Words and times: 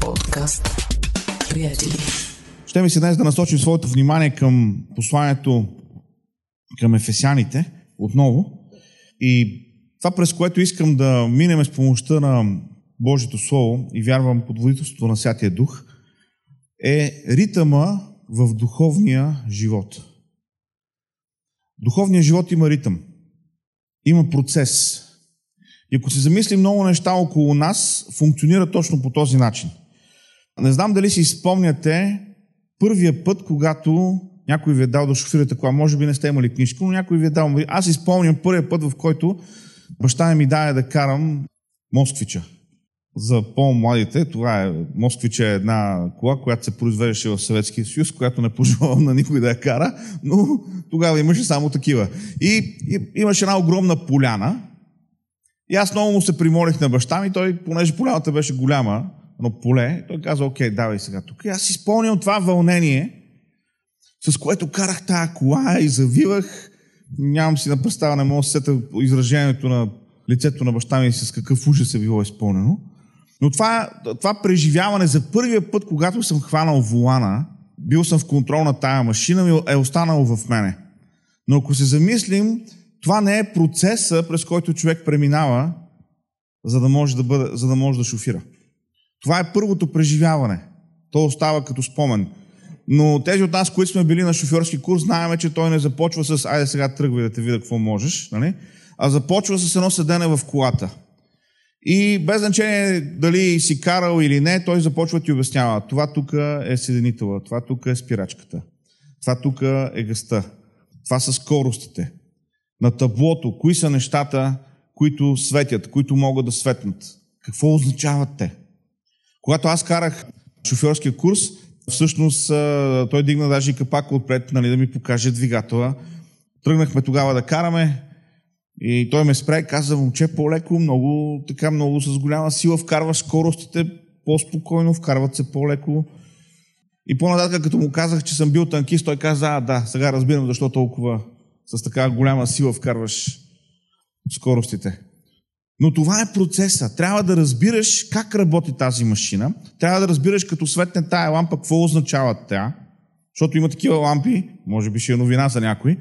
Подкаст. 0.00 0.68
Приятели. 1.50 1.92
Ще 2.66 2.82
ми 2.82 2.90
се 2.90 3.00
днес 3.00 3.16
да 3.16 3.24
насочим 3.24 3.58
своето 3.58 3.88
внимание 3.88 4.30
към 4.30 4.84
посланието 4.96 5.68
към 6.78 6.94
ефесяните 6.94 7.72
отново. 7.98 8.52
И 9.20 9.62
това, 10.00 10.10
през 10.10 10.32
което 10.32 10.60
искам 10.60 10.96
да 10.96 11.28
минем 11.28 11.64
с 11.64 11.70
помощта 11.70 12.20
на 12.20 12.60
Божието 13.00 13.38
Слово 13.38 13.90
и 13.94 14.02
вярвам 14.02 14.42
под 14.46 14.60
водителството 14.60 15.06
на 15.06 15.16
Святия 15.16 15.50
Дух, 15.50 15.84
е 16.84 17.22
ритъма 17.28 18.00
в 18.28 18.54
духовния 18.54 19.44
живот. 19.50 20.04
Духовният 21.78 22.24
живот 22.24 22.52
има 22.52 22.70
ритъм. 22.70 23.00
Има 24.04 24.30
процес. 24.30 25.02
И 25.92 25.96
ако 25.96 26.10
се 26.10 26.20
замислим 26.20 26.60
много 26.60 26.84
неща 26.84 27.12
около 27.12 27.54
нас, 27.54 28.06
функционира 28.12 28.70
точно 28.70 29.02
по 29.02 29.10
този 29.10 29.36
начин. 29.36 29.70
Не 30.60 30.72
знам 30.72 30.92
дали 30.92 31.10
си 31.10 31.24
спомняте 31.24 32.20
първия 32.78 33.24
път, 33.24 33.44
когато 33.44 34.20
някой 34.48 34.74
ви 34.74 34.82
е 34.82 34.86
дал 34.86 35.06
да 35.06 35.14
шофирате 35.14 35.54
кола. 35.54 35.72
Може 35.72 35.96
би 35.96 36.06
не 36.06 36.14
сте 36.14 36.28
имали 36.28 36.54
книжка, 36.54 36.84
но 36.84 36.90
някой 36.90 37.18
ви 37.18 37.26
е 37.26 37.30
дал. 37.30 37.56
Аз 37.68 37.84
си 37.84 37.92
спомням 37.92 38.36
първия 38.42 38.68
път, 38.68 38.82
в 38.82 38.92
който 38.96 39.38
баща 40.02 40.34
ми 40.34 40.46
даде 40.46 40.72
да 40.72 40.88
карам 40.88 41.44
Москвича. 41.92 42.42
За 43.16 43.42
по-младите, 43.54 44.24
това 44.24 44.62
е 44.62 44.72
Москвича 44.94 45.46
е 45.46 45.54
една 45.54 46.10
кола, 46.18 46.40
която 46.42 46.64
се 46.64 46.76
произвеждаше 46.76 47.28
в 47.28 47.38
Съветския 47.38 47.84
съюз, 47.84 48.12
която 48.12 48.42
не 48.42 48.48
пожелавам 48.48 49.04
на 49.04 49.14
никой 49.14 49.40
да 49.40 49.48
я 49.48 49.60
кара, 49.60 49.94
но 50.22 50.60
тогава 50.90 51.20
имаше 51.20 51.44
само 51.44 51.70
такива. 51.70 52.08
И, 52.40 52.78
и 52.88 53.00
имаше 53.14 53.44
една 53.44 53.58
огромна 53.58 54.06
поляна, 54.06 54.60
и 55.70 55.76
аз 55.76 55.92
много 55.92 56.12
му 56.12 56.22
се 56.22 56.38
примолих 56.38 56.80
на 56.80 56.88
баща 56.88 57.20
ми, 57.20 57.32
той, 57.32 57.56
понеже 57.56 57.96
поляната 57.96 58.32
беше 58.32 58.56
голяма, 58.56 59.10
но 59.40 59.60
поле, 59.60 60.04
той 60.08 60.20
каза, 60.20 60.44
окей, 60.44 60.70
давай 60.70 60.98
сега 60.98 61.20
тук. 61.20 61.44
И 61.44 61.48
аз 61.48 61.62
си 61.62 61.72
спомням 61.72 62.20
това 62.20 62.38
вълнение, 62.38 63.22
с 64.28 64.36
което 64.36 64.70
карах 64.70 65.06
тази 65.06 65.32
кола 65.34 65.78
и 65.80 65.88
завивах. 65.88 66.70
Нямам 67.18 67.58
си 67.58 67.68
на 67.68 67.82
представа, 67.82 68.16
не 68.16 68.24
мога 68.24 68.42
да 68.42 68.48
сета 68.48 68.78
изражението 69.02 69.68
на 69.68 69.88
лицето 70.30 70.64
на 70.64 70.72
баща 70.72 71.00
ми 71.00 71.12
с 71.12 71.32
какъв 71.32 71.66
ужас 71.66 71.94
е 71.94 71.98
било 71.98 72.22
изпълнено. 72.22 72.78
Но 73.40 73.50
това, 73.50 73.90
това 74.20 74.42
преживяване 74.42 75.06
за 75.06 75.30
първия 75.32 75.70
път, 75.70 75.84
когато 75.84 76.22
съм 76.22 76.40
хванал 76.40 76.80
волана, 76.80 77.46
бил 77.78 78.04
съм 78.04 78.18
в 78.18 78.26
контрол 78.26 78.64
на 78.64 78.80
тая 78.80 79.02
машина, 79.02 79.62
е 79.68 79.76
останало 79.76 80.36
в 80.36 80.48
мене. 80.48 80.78
Но 81.48 81.56
ако 81.56 81.74
се 81.74 81.84
замислим, 81.84 82.60
това 83.02 83.20
не 83.20 83.38
е 83.38 83.52
процеса, 83.52 84.28
през 84.28 84.44
който 84.44 84.74
човек 84.74 85.02
преминава, 85.04 85.72
за 86.64 86.80
да 86.80 86.88
може 86.88 87.16
да, 87.16 87.22
бъде, 87.22 87.56
за 87.56 87.66
да, 87.66 87.76
може 87.76 87.98
да 87.98 88.04
шофира. 88.04 88.40
Това 89.22 89.38
е 89.38 89.52
първото 89.52 89.92
преживяване. 89.92 90.60
То 91.10 91.24
остава 91.24 91.64
като 91.64 91.82
спомен. 91.82 92.28
Но 92.88 93.22
тези 93.24 93.42
от 93.42 93.52
нас, 93.52 93.70
които 93.70 93.92
сме 93.92 94.04
били 94.04 94.22
на 94.22 94.32
шофьорски 94.32 94.82
курс, 94.82 95.02
знаем, 95.02 95.38
че 95.38 95.54
той 95.54 95.70
не 95.70 95.78
започва 95.78 96.24
с 96.24 96.44
айде 96.44 96.66
сега 96.66 96.94
тръгвай 96.94 97.22
да 97.22 97.30
те 97.30 97.40
видя 97.40 97.58
какво 97.58 97.78
можеш, 97.78 98.30
нали? 98.32 98.54
а 98.98 99.10
започва 99.10 99.58
с 99.58 99.76
едно 99.76 99.90
седене 99.90 100.26
в 100.26 100.40
колата. 100.46 100.90
И 101.82 102.18
без 102.18 102.38
значение 102.38 103.00
дали 103.00 103.60
си 103.60 103.80
карал 103.80 104.20
или 104.20 104.40
не, 104.40 104.64
той 104.64 104.80
започва 104.80 105.18
да 105.18 105.24
ти 105.24 105.32
обяснява. 105.32 105.80
Това 105.80 106.12
тук 106.12 106.32
е 106.66 106.76
седенителът, 106.76 107.44
това 107.44 107.60
тук 107.60 107.86
е 107.86 107.96
спирачката, 107.96 108.62
това 109.22 109.40
тук 109.40 109.62
е 109.94 110.02
гъста, 110.02 110.42
това 111.04 111.20
са 111.20 111.32
скоростите. 111.32 112.12
На 112.80 112.90
таблото, 112.90 113.58
кои 113.58 113.74
са 113.74 113.90
нещата, 113.90 114.54
които 114.94 115.36
светят, 115.36 115.90
които 115.90 116.16
могат 116.16 116.46
да 116.46 116.52
светнат. 116.52 117.04
Какво 117.44 117.74
означават 117.74 118.28
те? 118.38 118.54
Когато 119.46 119.68
аз 119.68 119.82
карах 119.82 120.26
шофьорския 120.68 121.16
курс, 121.16 121.38
всъщност 121.90 122.48
той 123.10 123.22
дигна 123.22 123.48
даже 123.48 123.70
и 123.70 123.74
капака 123.74 124.14
отпред, 124.14 124.52
нали, 124.52 124.68
да 124.68 124.76
ми 124.76 124.90
покаже 124.90 125.30
двигателя. 125.30 125.94
Тръгнахме 126.64 127.02
тогава 127.02 127.34
да 127.34 127.42
караме 127.42 128.02
и 128.80 129.08
той 129.10 129.24
ме 129.24 129.34
спре 129.34 129.58
и 129.58 129.66
каза, 129.66 129.96
момче, 129.96 130.34
по-леко, 130.34 130.78
много, 130.78 131.44
така 131.48 131.70
много 131.70 132.00
с 132.00 132.18
голяма 132.18 132.50
сила 132.50 132.76
вкарваш 132.76 133.16
скоростите, 133.16 133.90
по-спокойно, 134.24 134.94
вкарват 134.94 135.34
се 135.34 135.52
по-леко. 135.52 136.04
И 137.06 137.18
по-нататък, 137.18 137.62
като 137.62 137.78
му 137.78 137.92
казах, 137.92 138.24
че 138.24 138.34
съм 138.34 138.50
бил 138.50 138.66
танкист, 138.66 139.04
той 139.04 139.16
каза, 139.16 139.56
а, 139.56 139.60
да, 139.60 139.82
сега 139.86 140.12
разбирам 140.12 140.46
защо 140.46 140.68
толкова 140.68 141.20
с 141.66 141.82
така 141.82 142.10
голяма 142.10 142.46
сила 142.46 142.72
вкарваш 142.72 143.38
скоростите. 144.30 145.00
Но 145.80 145.94
това 145.94 146.20
е 146.20 146.32
процеса. 146.32 146.96
Трябва 146.96 147.22
да 147.22 147.36
разбираш 147.36 148.06
как 148.12 148.34
работи 148.34 148.72
тази 148.78 149.04
машина. 149.04 149.54
Трябва 149.80 150.00
да 150.00 150.08
разбираш 150.08 150.44
като 150.44 150.66
светне 150.66 151.08
тая 151.08 151.30
лампа, 151.30 151.56
какво 151.56 151.84
означава 151.84 152.36
тя. 152.48 152.72
Защото 153.34 153.58
има 153.58 153.68
такива 153.68 153.96
лампи, 153.96 154.48
може 154.66 154.90
би 154.90 154.98
ще 154.98 155.12
е 155.12 155.16
новина 155.16 155.48
за 155.48 155.60
някой, 155.60 155.96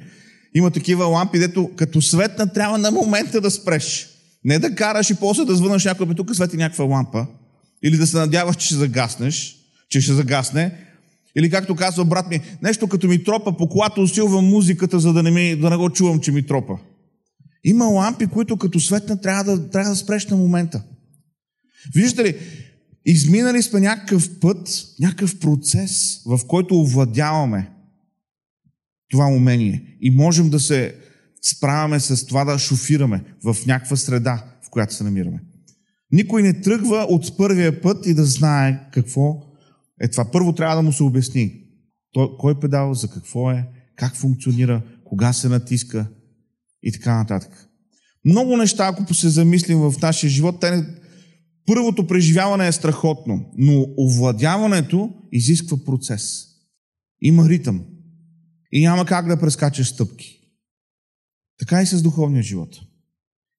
има 0.55 0.71
такива 0.71 1.05
лампи, 1.05 1.39
дето 1.39 1.71
като 1.75 2.01
светна 2.01 2.53
трябва 2.53 2.77
на 2.77 2.91
момента 2.91 3.41
да 3.41 3.51
спреш. 3.51 4.09
Не 4.43 4.59
да 4.59 4.75
караш 4.75 5.09
и 5.09 5.15
после 5.15 5.45
да 5.45 5.55
звънаш 5.55 5.85
някой, 5.85 6.15
тук 6.15 6.35
свети 6.35 6.57
някаква 6.57 6.85
лампа. 6.85 7.27
Или 7.83 7.97
да 7.97 8.07
се 8.07 8.17
надяваш, 8.17 8.55
че 8.55 8.65
ще 8.65 8.75
загаснеш, 8.75 9.55
че 9.89 10.01
ще 10.01 10.13
загасне. 10.13 10.71
Или 11.37 11.49
както 11.49 11.75
казва 11.75 12.05
брат 12.05 12.29
ми, 12.29 12.39
нещо 12.61 12.87
като 12.87 13.07
ми 13.07 13.23
тропа 13.23 13.57
по 13.57 13.69
колата, 13.69 14.01
усилвам 14.01 14.45
музиката, 14.45 14.99
за 14.99 15.13
да 15.13 15.23
не, 15.23 15.31
ми, 15.31 15.55
да 15.55 15.69
не 15.69 15.77
го 15.77 15.89
чувам, 15.89 16.19
че 16.19 16.31
ми 16.31 16.45
тропа. 16.45 16.73
Има 17.67 17.85
лампи, 17.85 18.27
които 18.27 18.57
като 18.57 18.79
светна 18.79 19.21
трябва 19.21 19.43
да, 19.43 19.69
трябва 19.69 19.89
да 19.89 19.95
спреш 19.95 20.27
на 20.27 20.37
момента. 20.37 20.83
Виждате 21.95 22.29
ли, 22.29 22.37
изминали 23.05 23.61
сме 23.63 23.79
някакъв 23.79 24.39
път, 24.39 24.85
някакъв 24.99 25.39
процес, 25.39 26.21
в 26.25 26.39
който 26.47 26.79
овладяваме 26.81 27.71
това 29.09 29.25
умение 29.25 29.97
и 30.01 30.11
можем 30.11 30.49
да 30.49 30.59
се 30.59 30.95
справяме 31.41 31.99
с 31.99 32.25
това 32.25 32.45
да 32.45 32.59
шофираме 32.59 33.23
в 33.43 33.57
някаква 33.67 33.95
среда, 33.95 34.45
в 34.67 34.69
която 34.69 34.93
се 34.93 35.03
намираме. 35.03 35.43
Никой 36.11 36.43
не 36.43 36.61
тръгва 36.61 36.97
от 37.09 37.37
първия 37.37 37.81
път 37.81 38.05
и 38.05 38.13
да 38.13 38.25
знае 38.25 38.89
какво 38.91 39.43
е 40.01 40.07
това. 40.07 40.31
Първо 40.31 40.53
трябва 40.53 40.75
да 40.75 40.81
му 40.81 40.93
се 40.93 41.03
обясни 41.03 41.61
кой 42.39 42.59
педал, 42.59 42.93
за 42.93 43.07
какво 43.07 43.51
е, 43.51 43.67
как 43.95 44.15
функционира, 44.15 44.81
кога 45.05 45.33
се 45.33 45.49
натиска, 45.49 46.07
и 46.85 46.91
така 46.91 47.17
нататък. 47.17 47.69
Много 48.25 48.57
неща, 48.57 48.87
ако 48.87 49.13
се 49.13 49.29
замислим 49.29 49.79
в 49.79 49.93
нашия 50.01 50.29
живот, 50.29 50.59
те 50.61 50.85
първото 51.65 52.07
преживяване 52.07 52.67
е 52.67 52.71
страхотно, 52.71 53.51
но 53.57 53.85
овладяването 53.97 55.13
изисква 55.31 55.77
процес. 55.85 56.45
Има 57.21 57.49
ритъм. 57.49 57.85
И 58.71 58.81
няма 58.81 59.05
как 59.05 59.27
да 59.27 59.39
прескачаш 59.39 59.87
стъпки. 59.87 60.39
Така 61.59 61.81
и 61.81 61.85
с 61.85 62.01
духовния 62.01 62.43
живот. 62.43 62.79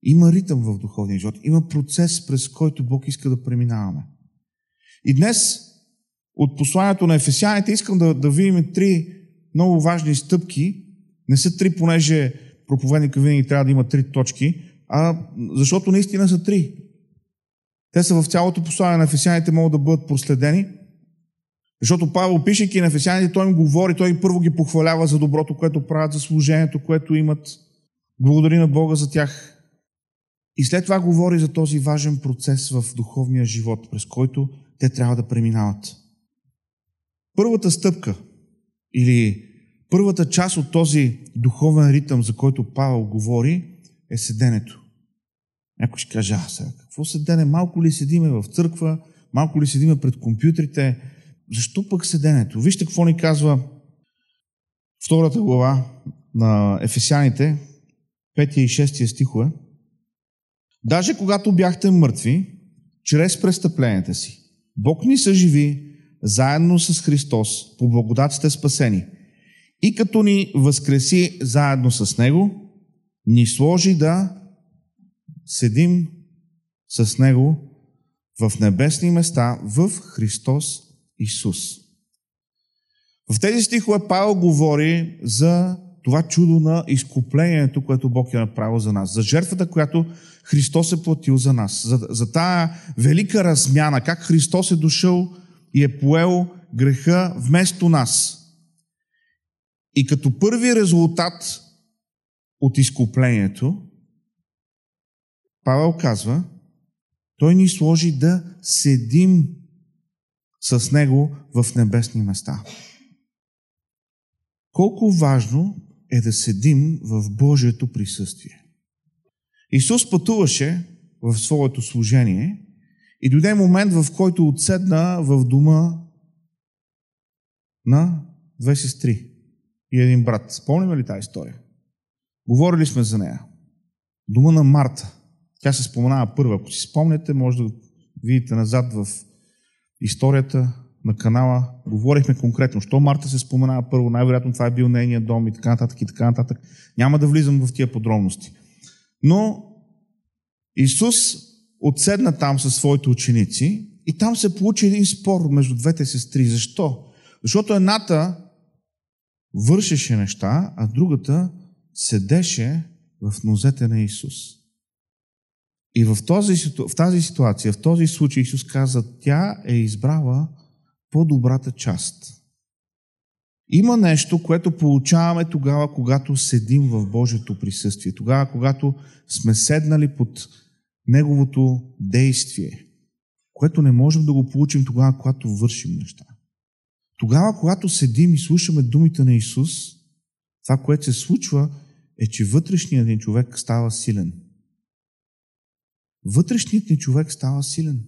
Има 0.03 0.33
ритъм 0.33 0.63
в 0.63 0.79
духовния 0.79 1.19
живот. 1.19 1.35
Има 1.43 1.69
процес, 1.69 2.27
през 2.27 2.49
който 2.49 2.85
Бог 2.85 3.09
иска 3.09 3.31
да 3.31 3.43
преминаваме. 3.43 4.03
И 5.05 5.15
днес 5.15 5.59
от 6.35 6.59
посланието 6.59 7.07
на 7.07 7.15
Ефесяните 7.15 7.73
искам 7.73 7.99
да, 7.99 8.15
да 8.15 8.31
видим 8.31 8.73
три 8.73 9.13
много 9.55 9.81
важни 9.81 10.15
стъпки. 10.15 10.85
Не 11.29 11.37
са 11.37 11.57
три, 11.57 11.75
понеже 11.75 12.35
проповедника 12.69 13.21
винаги 13.21 13.47
трябва 13.47 13.65
да 13.65 13.71
има 13.71 13.89
три 13.89 14.13
точки, 14.13 14.63
а 14.89 15.19
защото 15.53 15.93
наистина 15.93 16.29
са 16.29 16.43
три. 16.43 16.75
Те 17.93 18.03
са 18.03 18.23
в 18.23 18.27
цялото 18.27 18.65
послание 18.65 18.99
на 18.99 19.05
Ефесяните, 19.05 19.53
могат 19.53 19.73
да 19.73 19.79
бъдат 19.79 20.09
проследени. 20.09 20.67
Защото 21.83 22.13
Павел, 22.13 22.45
пишейки 22.45 22.81
на 22.81 22.87
Ефесяните, 22.87 23.33
той 23.33 23.47
им 23.47 23.55
говори, 23.55 23.95
той 23.95 24.21
първо 24.21 24.41
ги 24.41 24.51
похвалява 24.51 25.07
за 25.07 25.19
доброто, 25.19 25.57
което 25.57 25.87
правят, 25.87 26.13
за 26.13 26.21
служението, 26.21 26.83
което 26.83 27.15
имат. 27.15 27.49
Благодари 28.21 28.57
на 28.59 28.69
Бога 28.69 28.95
за 28.95 29.11
тях. 29.11 29.53
И 30.57 30.65
след 30.65 30.85
това 30.85 31.01
говори 31.01 31.39
за 31.39 31.49
този 31.49 31.79
важен 31.79 32.19
процес 32.19 32.71
в 32.71 32.85
духовния 32.95 33.45
живот, 33.45 33.91
през 33.91 34.05
който 34.05 34.49
те 34.79 34.89
трябва 34.89 35.17
да 35.17 35.29
преминават. 35.29 35.97
Първата 37.37 37.71
стъпка 37.71 38.15
или 38.95 39.45
Първата 39.91 40.29
част 40.29 40.57
от 40.57 40.71
този 40.71 41.19
духовен 41.37 41.91
ритъм, 41.91 42.23
за 42.23 42.33
който 42.33 42.73
Павел 42.75 43.05
говори, 43.05 43.75
е 44.11 44.19
седенето. 44.19 44.83
Някой 45.81 45.99
ще 45.99 46.13
каже, 46.13 46.35
а 46.35 46.49
сега, 46.49 46.71
какво 46.81 47.05
седене? 47.05 47.45
Малко 47.45 47.85
ли 47.85 47.93
седиме 47.93 48.29
в 48.29 48.45
църква? 48.53 48.99
Малко 49.33 49.63
ли 49.63 49.67
седиме 49.67 50.01
пред 50.01 50.21
компютрите? 50.21 51.01
Защо 51.55 51.89
пък 51.89 52.07
седенето? 52.07 52.61
Вижте 52.61 52.85
какво 52.85 53.05
ни 53.05 53.17
казва 53.17 53.61
втората 55.07 55.41
глава 55.41 55.85
на 56.35 56.79
Ефесяните, 56.83 57.59
5 58.39 58.59
и 58.59 58.69
6 58.69 59.07
стихове. 59.07 59.51
Даже 60.85 61.19
когато 61.19 61.53
бяхте 61.53 61.91
мъртви, 61.91 62.59
чрез 63.05 63.41
престъпленията 63.41 64.15
си, 64.15 64.39
Бог 64.77 65.05
ни 65.05 65.19
съживи 65.19 65.93
заедно 66.23 66.79
с 66.79 67.01
Христос, 67.01 67.77
по 67.77 67.89
благодат 67.89 68.33
сте 68.33 68.51
спасени– 68.51 69.07
и 69.83 69.95
като 69.95 70.23
ни 70.23 70.53
възкреси 70.55 71.39
заедно 71.43 71.91
с 71.91 72.19
Него, 72.19 72.71
ни 73.27 73.47
сложи 73.47 73.95
да 73.95 74.37
седим 75.47 76.09
с 76.89 77.19
Него 77.19 77.57
в 78.41 78.53
небесни 78.61 79.11
места 79.11 79.59
в 79.63 79.91
Христос 79.91 80.83
Исус. 81.19 81.59
В 83.33 83.41
тези 83.41 83.63
стихове 83.63 83.99
Павел 84.09 84.35
говори 84.35 85.19
за 85.23 85.77
това 86.05 86.23
чудо 86.23 86.61
на 86.61 86.85
изкуплението, 86.89 87.85
което 87.85 88.11
Бог 88.11 88.35
е 88.35 88.39
направил 88.39 88.79
за 88.79 88.93
нас. 88.93 89.15
За 89.15 89.23
жертвата, 89.23 89.71
която 89.71 90.07
Христос 90.45 90.93
е 90.93 91.03
платил 91.03 91.37
за 91.37 91.53
нас. 91.53 91.87
За, 91.87 92.01
за 92.11 92.33
тая 92.33 92.71
велика 92.99 93.45
размяна, 93.45 94.01
как 94.01 94.19
Христос 94.19 94.71
е 94.71 94.77
дошъл 94.77 95.33
и 95.75 95.85
е 95.85 95.99
поел 95.99 96.47
греха 96.75 97.35
вместо 97.39 97.89
нас. 97.89 98.43
И 99.97 100.07
като 100.07 100.39
първи 100.39 100.75
резултат 100.75 101.61
от 102.61 102.79
изкуплението, 102.79 103.83
Павел 105.65 105.97
казва, 105.97 106.45
той 107.37 107.55
ни 107.55 107.69
сложи 107.69 108.19
да 108.19 108.57
седим 108.63 109.49
с 110.61 110.93
Него 110.93 111.37
в 111.55 111.75
небесни 111.75 112.23
места. 112.23 112.65
Колко 114.73 115.13
важно 115.13 115.77
е 116.11 116.21
да 116.21 116.33
седим 116.33 116.99
в 117.03 117.31
Божието 117.31 117.93
присъствие. 117.93 118.63
Исус 119.71 120.11
пътуваше 120.11 120.85
в 121.23 121.39
своето 121.39 121.83
служение 121.83 122.67
и 123.21 123.31
дойде 123.31 123.55
момент, 123.55 123.93
в 123.93 124.07
който 124.17 124.49
отседна 124.49 125.23
в 125.23 125.45
дома 125.45 125.93
на 127.87 128.27
две 128.61 128.77
сестри 128.77 129.36
и 129.97 130.03
един 130.03 130.25
брат. 130.25 130.53
Спомняме 130.53 130.97
ли 130.97 131.05
тази 131.05 131.19
история? 131.19 131.55
Говорили 132.49 132.87
сме 132.87 133.03
за 133.03 133.19
нея. 133.19 133.43
Дома 134.29 134.53
на 134.53 134.65
Марта. 134.65 135.13
Тя 135.61 135.73
се 135.73 135.83
споменава 135.83 136.35
първа. 136.35 136.55
Ако 136.55 136.71
си 136.71 136.81
спомняте, 136.81 137.33
може 137.35 137.63
да 137.63 137.71
видите 138.25 138.55
назад 138.55 138.93
в 138.93 139.07
историята 140.01 140.73
на 141.05 141.17
канала. 141.17 141.71
Говорихме 141.87 142.35
конкретно. 142.35 142.81
Що 142.81 143.01
Марта 143.01 143.29
се 143.29 143.39
споменава 143.39 143.91
първо? 143.91 144.11
Най-вероятно 144.11 144.53
това 144.53 144.67
е 144.67 144.71
бил 144.71 144.89
нейният 144.89 145.27
дом 145.27 145.49
и 145.49 145.53
така 145.53 145.69
нататък 145.69 146.03
и 146.03 146.07
така 146.07 146.25
нататък. 146.25 146.59
Няма 146.99 147.19
да 147.19 147.27
влизам 147.27 147.67
в 147.67 147.73
тия 147.73 147.93
подробности. 147.93 148.53
Но 149.23 149.65
Исус 150.77 151.17
отседна 151.81 152.39
там 152.39 152.61
със 152.61 152.75
своите 152.75 153.09
ученици 153.09 153.91
и 154.07 154.19
там 154.19 154.37
се 154.37 154.55
получи 154.55 154.87
един 154.87 155.07
спор 155.07 155.51
между 155.51 155.75
двете 155.75 156.05
сестри. 156.05 156.45
Защо? 156.45 157.05
Защото 157.43 157.75
едната 157.75 158.37
вършеше 159.57 160.17
неща, 160.17 160.75
а 160.77 160.87
другата 160.87 161.51
седеше 161.95 162.85
в 163.23 163.35
нозете 163.45 163.89
на 163.89 164.01
Исус. 164.01 164.35
И 165.95 166.05
в, 166.05 166.19
този, 166.27 166.73
в 166.89 166.95
тази 166.97 167.23
ситуация, 167.23 167.73
в 167.73 167.81
този 167.81 168.07
случай 168.07 168.41
Исус 168.41 168.65
каза, 168.65 169.21
тя 169.21 169.63
е 169.65 169.75
избрала 169.75 170.49
по-добрата 171.11 171.73
част. 171.73 172.33
Има 173.69 173.97
нещо, 173.97 174.43
което 174.43 174.77
получаваме 174.77 175.45
тогава, 175.45 175.95
когато 175.95 176.37
седим 176.37 176.89
в 176.89 177.07
Божието 177.07 177.59
присъствие. 177.59 178.13
Тогава, 178.13 178.51
когато 178.51 178.95
сме 179.29 179.55
седнали 179.55 180.17
под 180.17 180.49
Неговото 181.09 181.83
действие, 182.01 182.87
което 183.53 183.83
не 183.83 183.93
можем 183.93 184.25
да 184.25 184.33
го 184.33 184.51
получим 184.51 184.85
тогава, 184.85 185.19
когато 185.19 185.57
вършим 185.57 185.99
неща. 185.99 186.25
Тогава, 187.17 187.59
когато 187.61 187.89
седим 187.89 188.35
и 188.35 188.39
слушаме 188.39 188.83
думите 188.83 189.25
на 189.25 189.35
Исус, 189.35 189.71
това, 190.65 190.77
което 190.77 191.05
се 191.05 191.13
случва, 191.13 191.71
е, 192.19 192.27
че 192.27 192.45
вътрешният 192.45 193.07
ни 193.07 193.19
човек 193.19 193.59
става 193.59 193.91
силен. 193.91 194.33
Вътрешният 196.25 196.91
ни 196.91 196.99
човек 196.99 197.33
става 197.33 197.63
силен. 197.63 198.05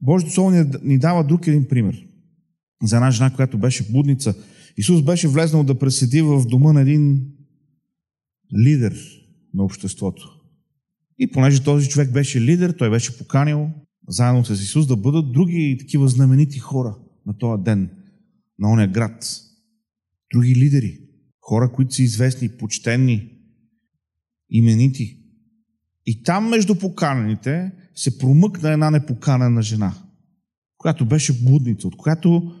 Божието 0.00 0.34
Слово 0.34 0.50
ни 0.82 0.98
дава 0.98 1.24
друг 1.24 1.46
един 1.46 1.68
пример. 1.68 2.06
За 2.82 2.96
една 2.96 3.10
жена, 3.10 3.34
която 3.34 3.58
беше 3.58 3.92
будница. 3.92 4.34
Исус 4.76 5.02
беше 5.02 5.28
влезнал 5.28 5.64
да 5.64 5.78
преседи 5.78 6.22
в 6.22 6.46
дома 6.46 6.72
на 6.72 6.80
един 6.80 7.32
лидер 8.64 8.96
на 9.54 9.64
обществото. 9.64 10.40
И 11.18 11.30
понеже 11.30 11.62
този 11.62 11.88
човек 11.88 12.12
беше 12.12 12.40
лидер, 12.40 12.70
той 12.70 12.90
беше 12.90 13.18
поканил 13.18 13.70
заедно 14.10 14.44
с 14.44 14.50
Исус 14.50 14.86
да 14.86 14.96
бъдат 14.96 15.32
други 15.32 15.76
такива 15.80 16.08
знаменити 16.08 16.58
хора 16.58 16.96
на 17.26 17.38
този 17.38 17.62
ден, 17.62 17.90
на 18.58 18.72
ония 18.72 18.88
град. 18.88 19.26
Други 20.34 20.56
лидери. 20.56 20.98
Хора, 21.40 21.72
които 21.72 21.94
са 21.94 22.02
известни, 22.02 22.48
почтенни, 22.48 23.32
именити. 24.50 25.16
И 26.06 26.22
там 26.22 26.48
между 26.48 26.74
поканените 26.74 27.72
се 27.94 28.18
промъкна 28.18 28.70
една 28.70 28.90
непоканена 28.90 29.62
жена, 29.62 29.94
която 30.78 31.06
беше 31.06 31.44
блудница, 31.44 31.88
от 31.88 31.96
която 31.96 32.52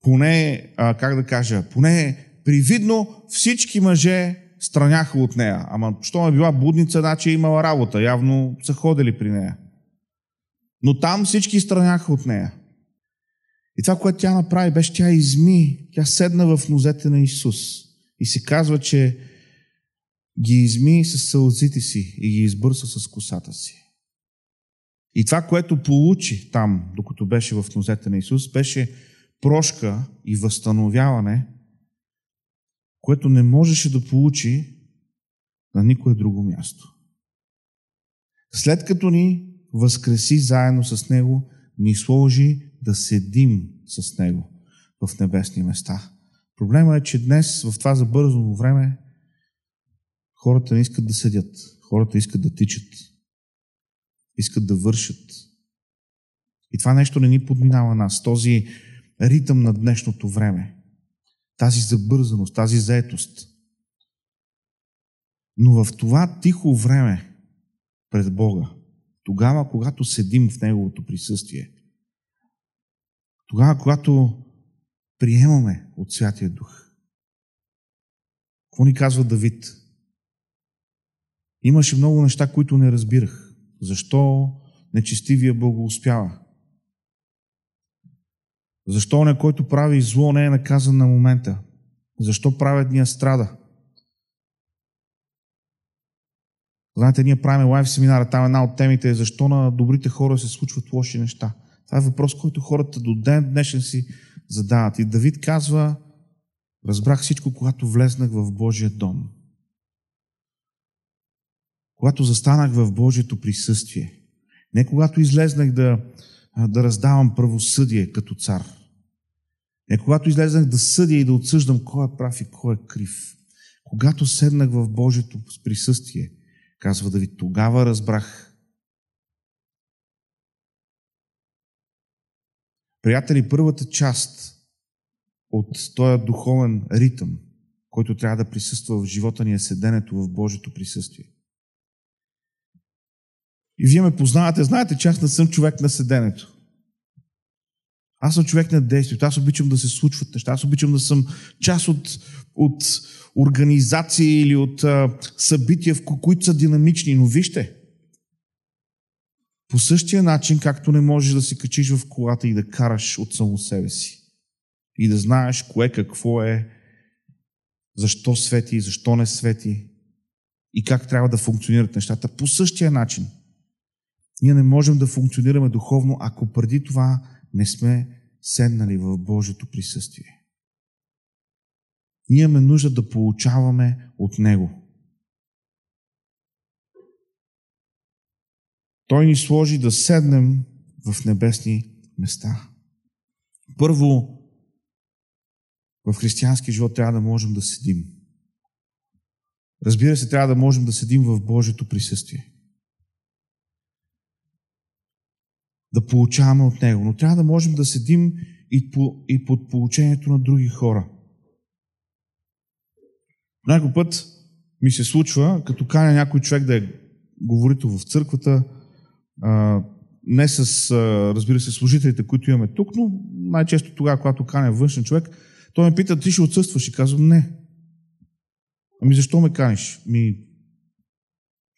поне, 0.00 0.66
а, 0.76 0.94
как 0.94 1.16
да 1.16 1.24
кажа, 1.24 1.64
поне 1.72 2.26
привидно 2.44 3.22
всички 3.28 3.80
мъже 3.80 4.36
страняха 4.60 5.18
от 5.18 5.36
нея. 5.36 5.66
Ама, 5.70 5.96
що 6.02 6.28
е 6.28 6.32
била 6.32 6.52
будница, 6.52 7.00
значи 7.00 7.30
е 7.30 7.32
имала 7.32 7.62
работа. 7.62 8.02
Явно 8.02 8.56
са 8.62 8.72
ходили 8.72 9.18
при 9.18 9.30
нея. 9.30 9.56
Но 10.82 11.00
там 11.00 11.24
всички 11.24 11.60
страняха 11.60 12.12
от 12.12 12.26
нея. 12.26 12.54
И 13.78 13.82
това, 13.82 13.98
което 13.98 14.18
тя 14.18 14.34
направи, 14.34 14.70
беше 14.70 14.92
тя 14.92 15.10
изми, 15.10 15.88
тя 15.94 16.04
седна 16.04 16.56
в 16.56 16.68
нозете 16.68 17.10
на 17.10 17.20
Исус. 17.20 17.56
И 18.18 18.26
се 18.26 18.42
казва, 18.42 18.78
че 18.78 19.18
ги 20.40 20.54
изми 20.54 21.04
с 21.04 21.18
сълзите 21.18 21.80
си 21.80 22.14
и 22.18 22.30
ги 22.30 22.42
избърса 22.42 22.86
с 22.86 23.06
косата 23.06 23.52
си. 23.52 23.74
И 25.14 25.24
това, 25.24 25.42
което 25.42 25.82
получи 25.82 26.50
там, 26.50 26.92
докато 26.96 27.26
беше 27.26 27.54
в 27.54 27.64
нозете 27.76 28.10
на 28.10 28.18
Исус, 28.18 28.52
беше 28.52 28.94
прошка 29.40 30.06
и 30.24 30.36
възстановяване 30.36 31.46
което 33.00 33.28
не 33.28 33.42
можеше 33.42 33.92
да 33.92 34.04
получи 34.04 34.76
на 35.74 35.84
никое 35.84 36.14
друго 36.14 36.42
място. 36.42 36.94
След 38.54 38.84
като 38.84 39.10
ни 39.10 39.49
възкреси 39.72 40.38
заедно 40.38 40.84
с 40.84 41.08
Него, 41.08 41.50
ни 41.78 41.94
сложи 41.94 42.72
да 42.82 42.94
седим 42.94 43.68
с 43.86 44.18
Него 44.18 44.52
в 45.06 45.18
небесни 45.20 45.62
места. 45.62 46.12
Проблема 46.56 46.96
е, 46.96 47.02
че 47.02 47.24
днес, 47.24 47.62
в 47.62 47.78
това 47.78 47.94
забързано 47.94 48.54
време, 48.54 48.98
хората 50.34 50.74
не 50.74 50.80
искат 50.80 51.06
да 51.06 51.14
седят. 51.14 51.56
Хората 51.88 52.18
искат 52.18 52.40
да 52.40 52.54
тичат. 52.54 52.88
Искат 54.36 54.66
да 54.66 54.76
вършат. 54.76 55.30
И 56.72 56.78
това 56.78 56.94
нещо 56.94 57.20
не 57.20 57.28
ни 57.28 57.46
подминава 57.46 57.94
нас. 57.94 58.22
Този 58.22 58.66
ритъм 59.20 59.62
на 59.62 59.72
днешното 59.74 60.28
време 60.28 60.80
тази 61.60 61.80
забързаност, 61.80 62.54
тази 62.54 62.78
заетост. 62.78 63.48
Но 65.56 65.84
в 65.84 65.96
това 65.96 66.40
тихо 66.40 66.76
време 66.76 67.36
пред 68.10 68.34
Бога, 68.34 68.70
тогава, 69.30 69.70
когато 69.70 70.04
седим 70.04 70.50
в 70.50 70.60
Неговото 70.60 71.06
присъствие, 71.06 71.70
тогава, 73.46 73.78
когато 73.78 74.42
приемаме 75.18 75.86
от 75.96 76.12
Святия 76.12 76.50
Дух, 76.50 76.90
какво 78.70 78.84
ни 78.84 78.94
казва 78.94 79.24
Давид? 79.24 79.64
Имаше 81.62 81.96
много 81.96 82.22
неща, 82.22 82.52
които 82.52 82.78
не 82.78 82.92
разбирах. 82.92 83.54
Защо 83.80 84.52
нечестивия 84.94 85.54
Бог 85.54 85.76
успява? 85.78 86.38
Защо 88.86 89.18
он 89.18 89.38
който 89.38 89.68
прави 89.68 90.02
зло, 90.02 90.32
не 90.32 90.44
е 90.44 90.50
наказан 90.50 90.96
на 90.96 91.06
момента? 91.06 91.62
Защо 92.20 92.58
праведния 92.58 93.06
страда? 93.06 93.56
Знаете, 96.96 97.24
ние 97.24 97.42
правим 97.42 97.68
лайв 97.68 97.90
семинара, 97.90 98.30
там 98.30 98.44
една 98.44 98.64
от 98.64 98.76
темите 98.76 99.10
е 99.10 99.14
защо 99.14 99.48
на 99.48 99.70
добрите 99.70 100.08
хора 100.08 100.38
се 100.38 100.48
случват 100.48 100.92
лоши 100.92 101.18
неща. 101.18 101.54
Това 101.86 101.98
е 101.98 102.04
въпрос, 102.04 102.34
който 102.34 102.60
хората 102.60 103.00
до 103.00 103.14
ден 103.14 103.50
днешен 103.50 103.80
си 103.80 104.06
задават. 104.48 104.98
И 104.98 105.04
Давид 105.04 105.40
казва, 105.40 105.96
разбрах 106.88 107.20
всичко, 107.20 107.54
когато 107.54 107.88
влезнах 107.88 108.30
в 108.30 108.52
Божия 108.52 108.90
дом. 108.90 109.28
Когато 111.96 112.24
застанах 112.24 112.72
в 112.72 112.92
Божието 112.92 113.40
присъствие. 113.40 114.12
Не 114.74 114.86
когато 114.86 115.20
излезнах 115.20 115.72
да, 115.72 115.98
да 116.68 116.82
раздавам 116.84 117.34
правосъдие 117.34 118.12
като 118.12 118.34
цар. 118.34 118.62
Не 119.90 119.98
когато 119.98 120.28
излезнах 120.28 120.64
да 120.64 120.78
съдя 120.78 121.14
и 121.14 121.24
да 121.24 121.32
отсъждам 121.32 121.84
кой 121.84 122.06
е 122.06 122.16
прав 122.18 122.40
и 122.40 122.50
кой 122.50 122.74
е 122.74 122.86
крив. 122.86 123.36
Когато 123.84 124.26
седнах 124.26 124.70
в 124.70 124.88
Божието 124.88 125.40
присъствие, 125.64 126.30
казва 126.80 127.10
Давид, 127.10 127.38
тогава 127.38 127.86
разбрах. 127.86 128.56
Приятели, 133.02 133.48
първата 133.48 133.88
част 133.88 134.56
от 135.50 135.94
този 135.94 136.24
духовен 136.24 136.86
ритъм, 136.92 137.38
който 137.90 138.16
трябва 138.16 138.44
да 138.44 138.50
присъства 138.50 139.00
в 139.00 139.04
живота 139.04 139.44
ни 139.44 139.52
е 139.52 139.58
седенето 139.58 140.16
в 140.16 140.28
Божието 140.28 140.74
присъствие. 140.74 141.24
И 143.78 143.86
вие 143.86 144.02
ме 144.02 144.16
познавате, 144.16 144.64
знаете, 144.64 144.96
че 144.96 145.08
аз 145.08 145.22
не 145.22 145.28
съм 145.28 145.48
човек 145.48 145.80
на 145.80 145.88
седенето. 145.88 146.59
Аз 148.20 148.34
съм 148.34 148.44
човек 148.44 148.72
на 148.72 148.80
действието. 148.80 149.26
Аз 149.26 149.36
обичам 149.36 149.68
да 149.68 149.78
се 149.78 149.88
случват 149.88 150.34
неща. 150.34 150.52
Аз 150.52 150.64
обичам 150.64 150.92
да 150.92 150.98
съм 150.98 151.26
част 151.60 151.88
от, 151.88 152.18
от 152.54 152.84
организации 153.36 154.40
или 154.40 154.56
от 154.56 154.84
а, 154.84 155.18
събития, 155.36 155.94
в 155.94 156.04
които 156.04 156.44
са 156.44 156.54
динамични. 156.54 157.14
Но 157.14 157.26
вижте, 157.26 157.72
по 159.68 159.78
същия 159.78 160.22
начин, 160.22 160.58
както 160.58 160.92
не 160.92 161.00
можеш 161.00 161.34
да 161.34 161.42
се 161.42 161.58
качиш 161.58 161.90
в 161.90 162.08
колата 162.08 162.48
и 162.48 162.54
да 162.54 162.68
караш 162.68 163.18
от 163.18 163.34
само 163.34 163.58
себе 163.58 163.88
си. 163.88 164.16
И 164.98 165.08
да 165.08 165.16
знаеш 165.16 165.62
кое 165.62 165.88
какво 165.88 166.42
е, 166.42 166.68
защо 167.96 168.36
свети 168.36 168.80
защо 168.80 169.16
не 169.16 169.26
свети. 169.26 169.86
И 170.74 170.84
как 170.84 171.08
трябва 171.08 171.28
да 171.28 171.36
функционират 171.36 171.94
нещата. 171.94 172.28
По 172.28 172.46
същия 172.46 172.90
начин. 172.90 173.26
Ние 174.42 174.54
не 174.54 174.62
можем 174.62 174.98
да 174.98 175.06
функционираме 175.06 175.68
духовно, 175.68 176.16
ако 176.20 176.52
преди 176.52 176.84
това 176.84 177.22
не 177.54 177.66
сме 177.66 178.22
седнали 178.42 178.96
в 178.96 179.18
Божието 179.18 179.66
присъствие. 179.66 180.40
Ние 182.28 182.42
имаме 182.42 182.60
нужда 182.60 182.90
да 182.90 183.08
получаваме 183.08 184.10
от 184.18 184.38
Него. 184.38 184.80
Той 189.06 189.26
ни 189.26 189.36
сложи 189.36 189.78
да 189.78 189.90
седнем 189.90 190.64
в 191.06 191.24
небесни 191.24 191.94
места. 192.18 192.70
Първо, 193.78 194.38
в 196.06 196.12
християнски 196.12 196.72
живот 196.72 196.94
трябва 196.94 197.12
да 197.12 197.20
можем 197.20 197.54
да 197.54 197.62
седим. 197.62 198.04
Разбира 199.86 200.16
се, 200.16 200.28
трябва 200.28 200.48
да 200.48 200.60
можем 200.60 200.84
да 200.84 200.92
седим 200.92 201.22
в 201.22 201.40
Божието 201.40 201.88
присъствие. 201.88 202.49
Да 205.94 206.06
получаваме 206.06 206.64
от 206.64 206.82
Него. 206.82 207.04
Но 207.04 207.16
трябва 207.16 207.36
да 207.36 207.44
можем 207.44 207.74
да 207.74 207.84
седим 207.84 208.32
и, 208.70 208.90
по, 208.90 209.24
и 209.28 209.44
под 209.44 209.70
получението 209.70 210.32
на 210.32 210.38
други 210.38 210.68
хора. 210.68 211.08
Някой 213.66 213.92
път 213.92 214.26
ми 214.82 214.90
се 214.90 215.04
случва, 215.04 215.62
като 215.66 215.86
каня 215.86 216.12
някой 216.12 216.40
човек 216.40 216.64
да 216.64 216.76
е 216.76 216.88
говорител 217.40 217.90
в 217.90 218.02
църквата, 218.02 218.64
а, 219.42 219.82
не 220.22 220.48
с, 220.48 220.90
а, 220.90 220.96
разбира 221.34 221.60
се, 221.60 221.70
служителите, 221.70 222.26
които 222.26 222.50
имаме 222.50 222.74
тук, 222.74 222.88
но 222.96 223.12
най-често 223.32 223.94
тогава, 223.94 224.20
когато 224.20 224.46
каня 224.46 224.72
външен 224.72 225.04
човек, 225.04 225.28
той 225.74 225.90
ме 225.90 225.94
пита, 225.94 226.20
ти 226.20 226.30
ще 226.30 226.42
отсъстваш 226.42 226.88
и 226.88 226.92
казвам, 226.92 227.28
не. 227.28 227.52
Ами 229.02 229.14
защо 229.14 229.40
ме 229.40 229.52
каниш? 229.52 230.00
Ми, 230.06 230.36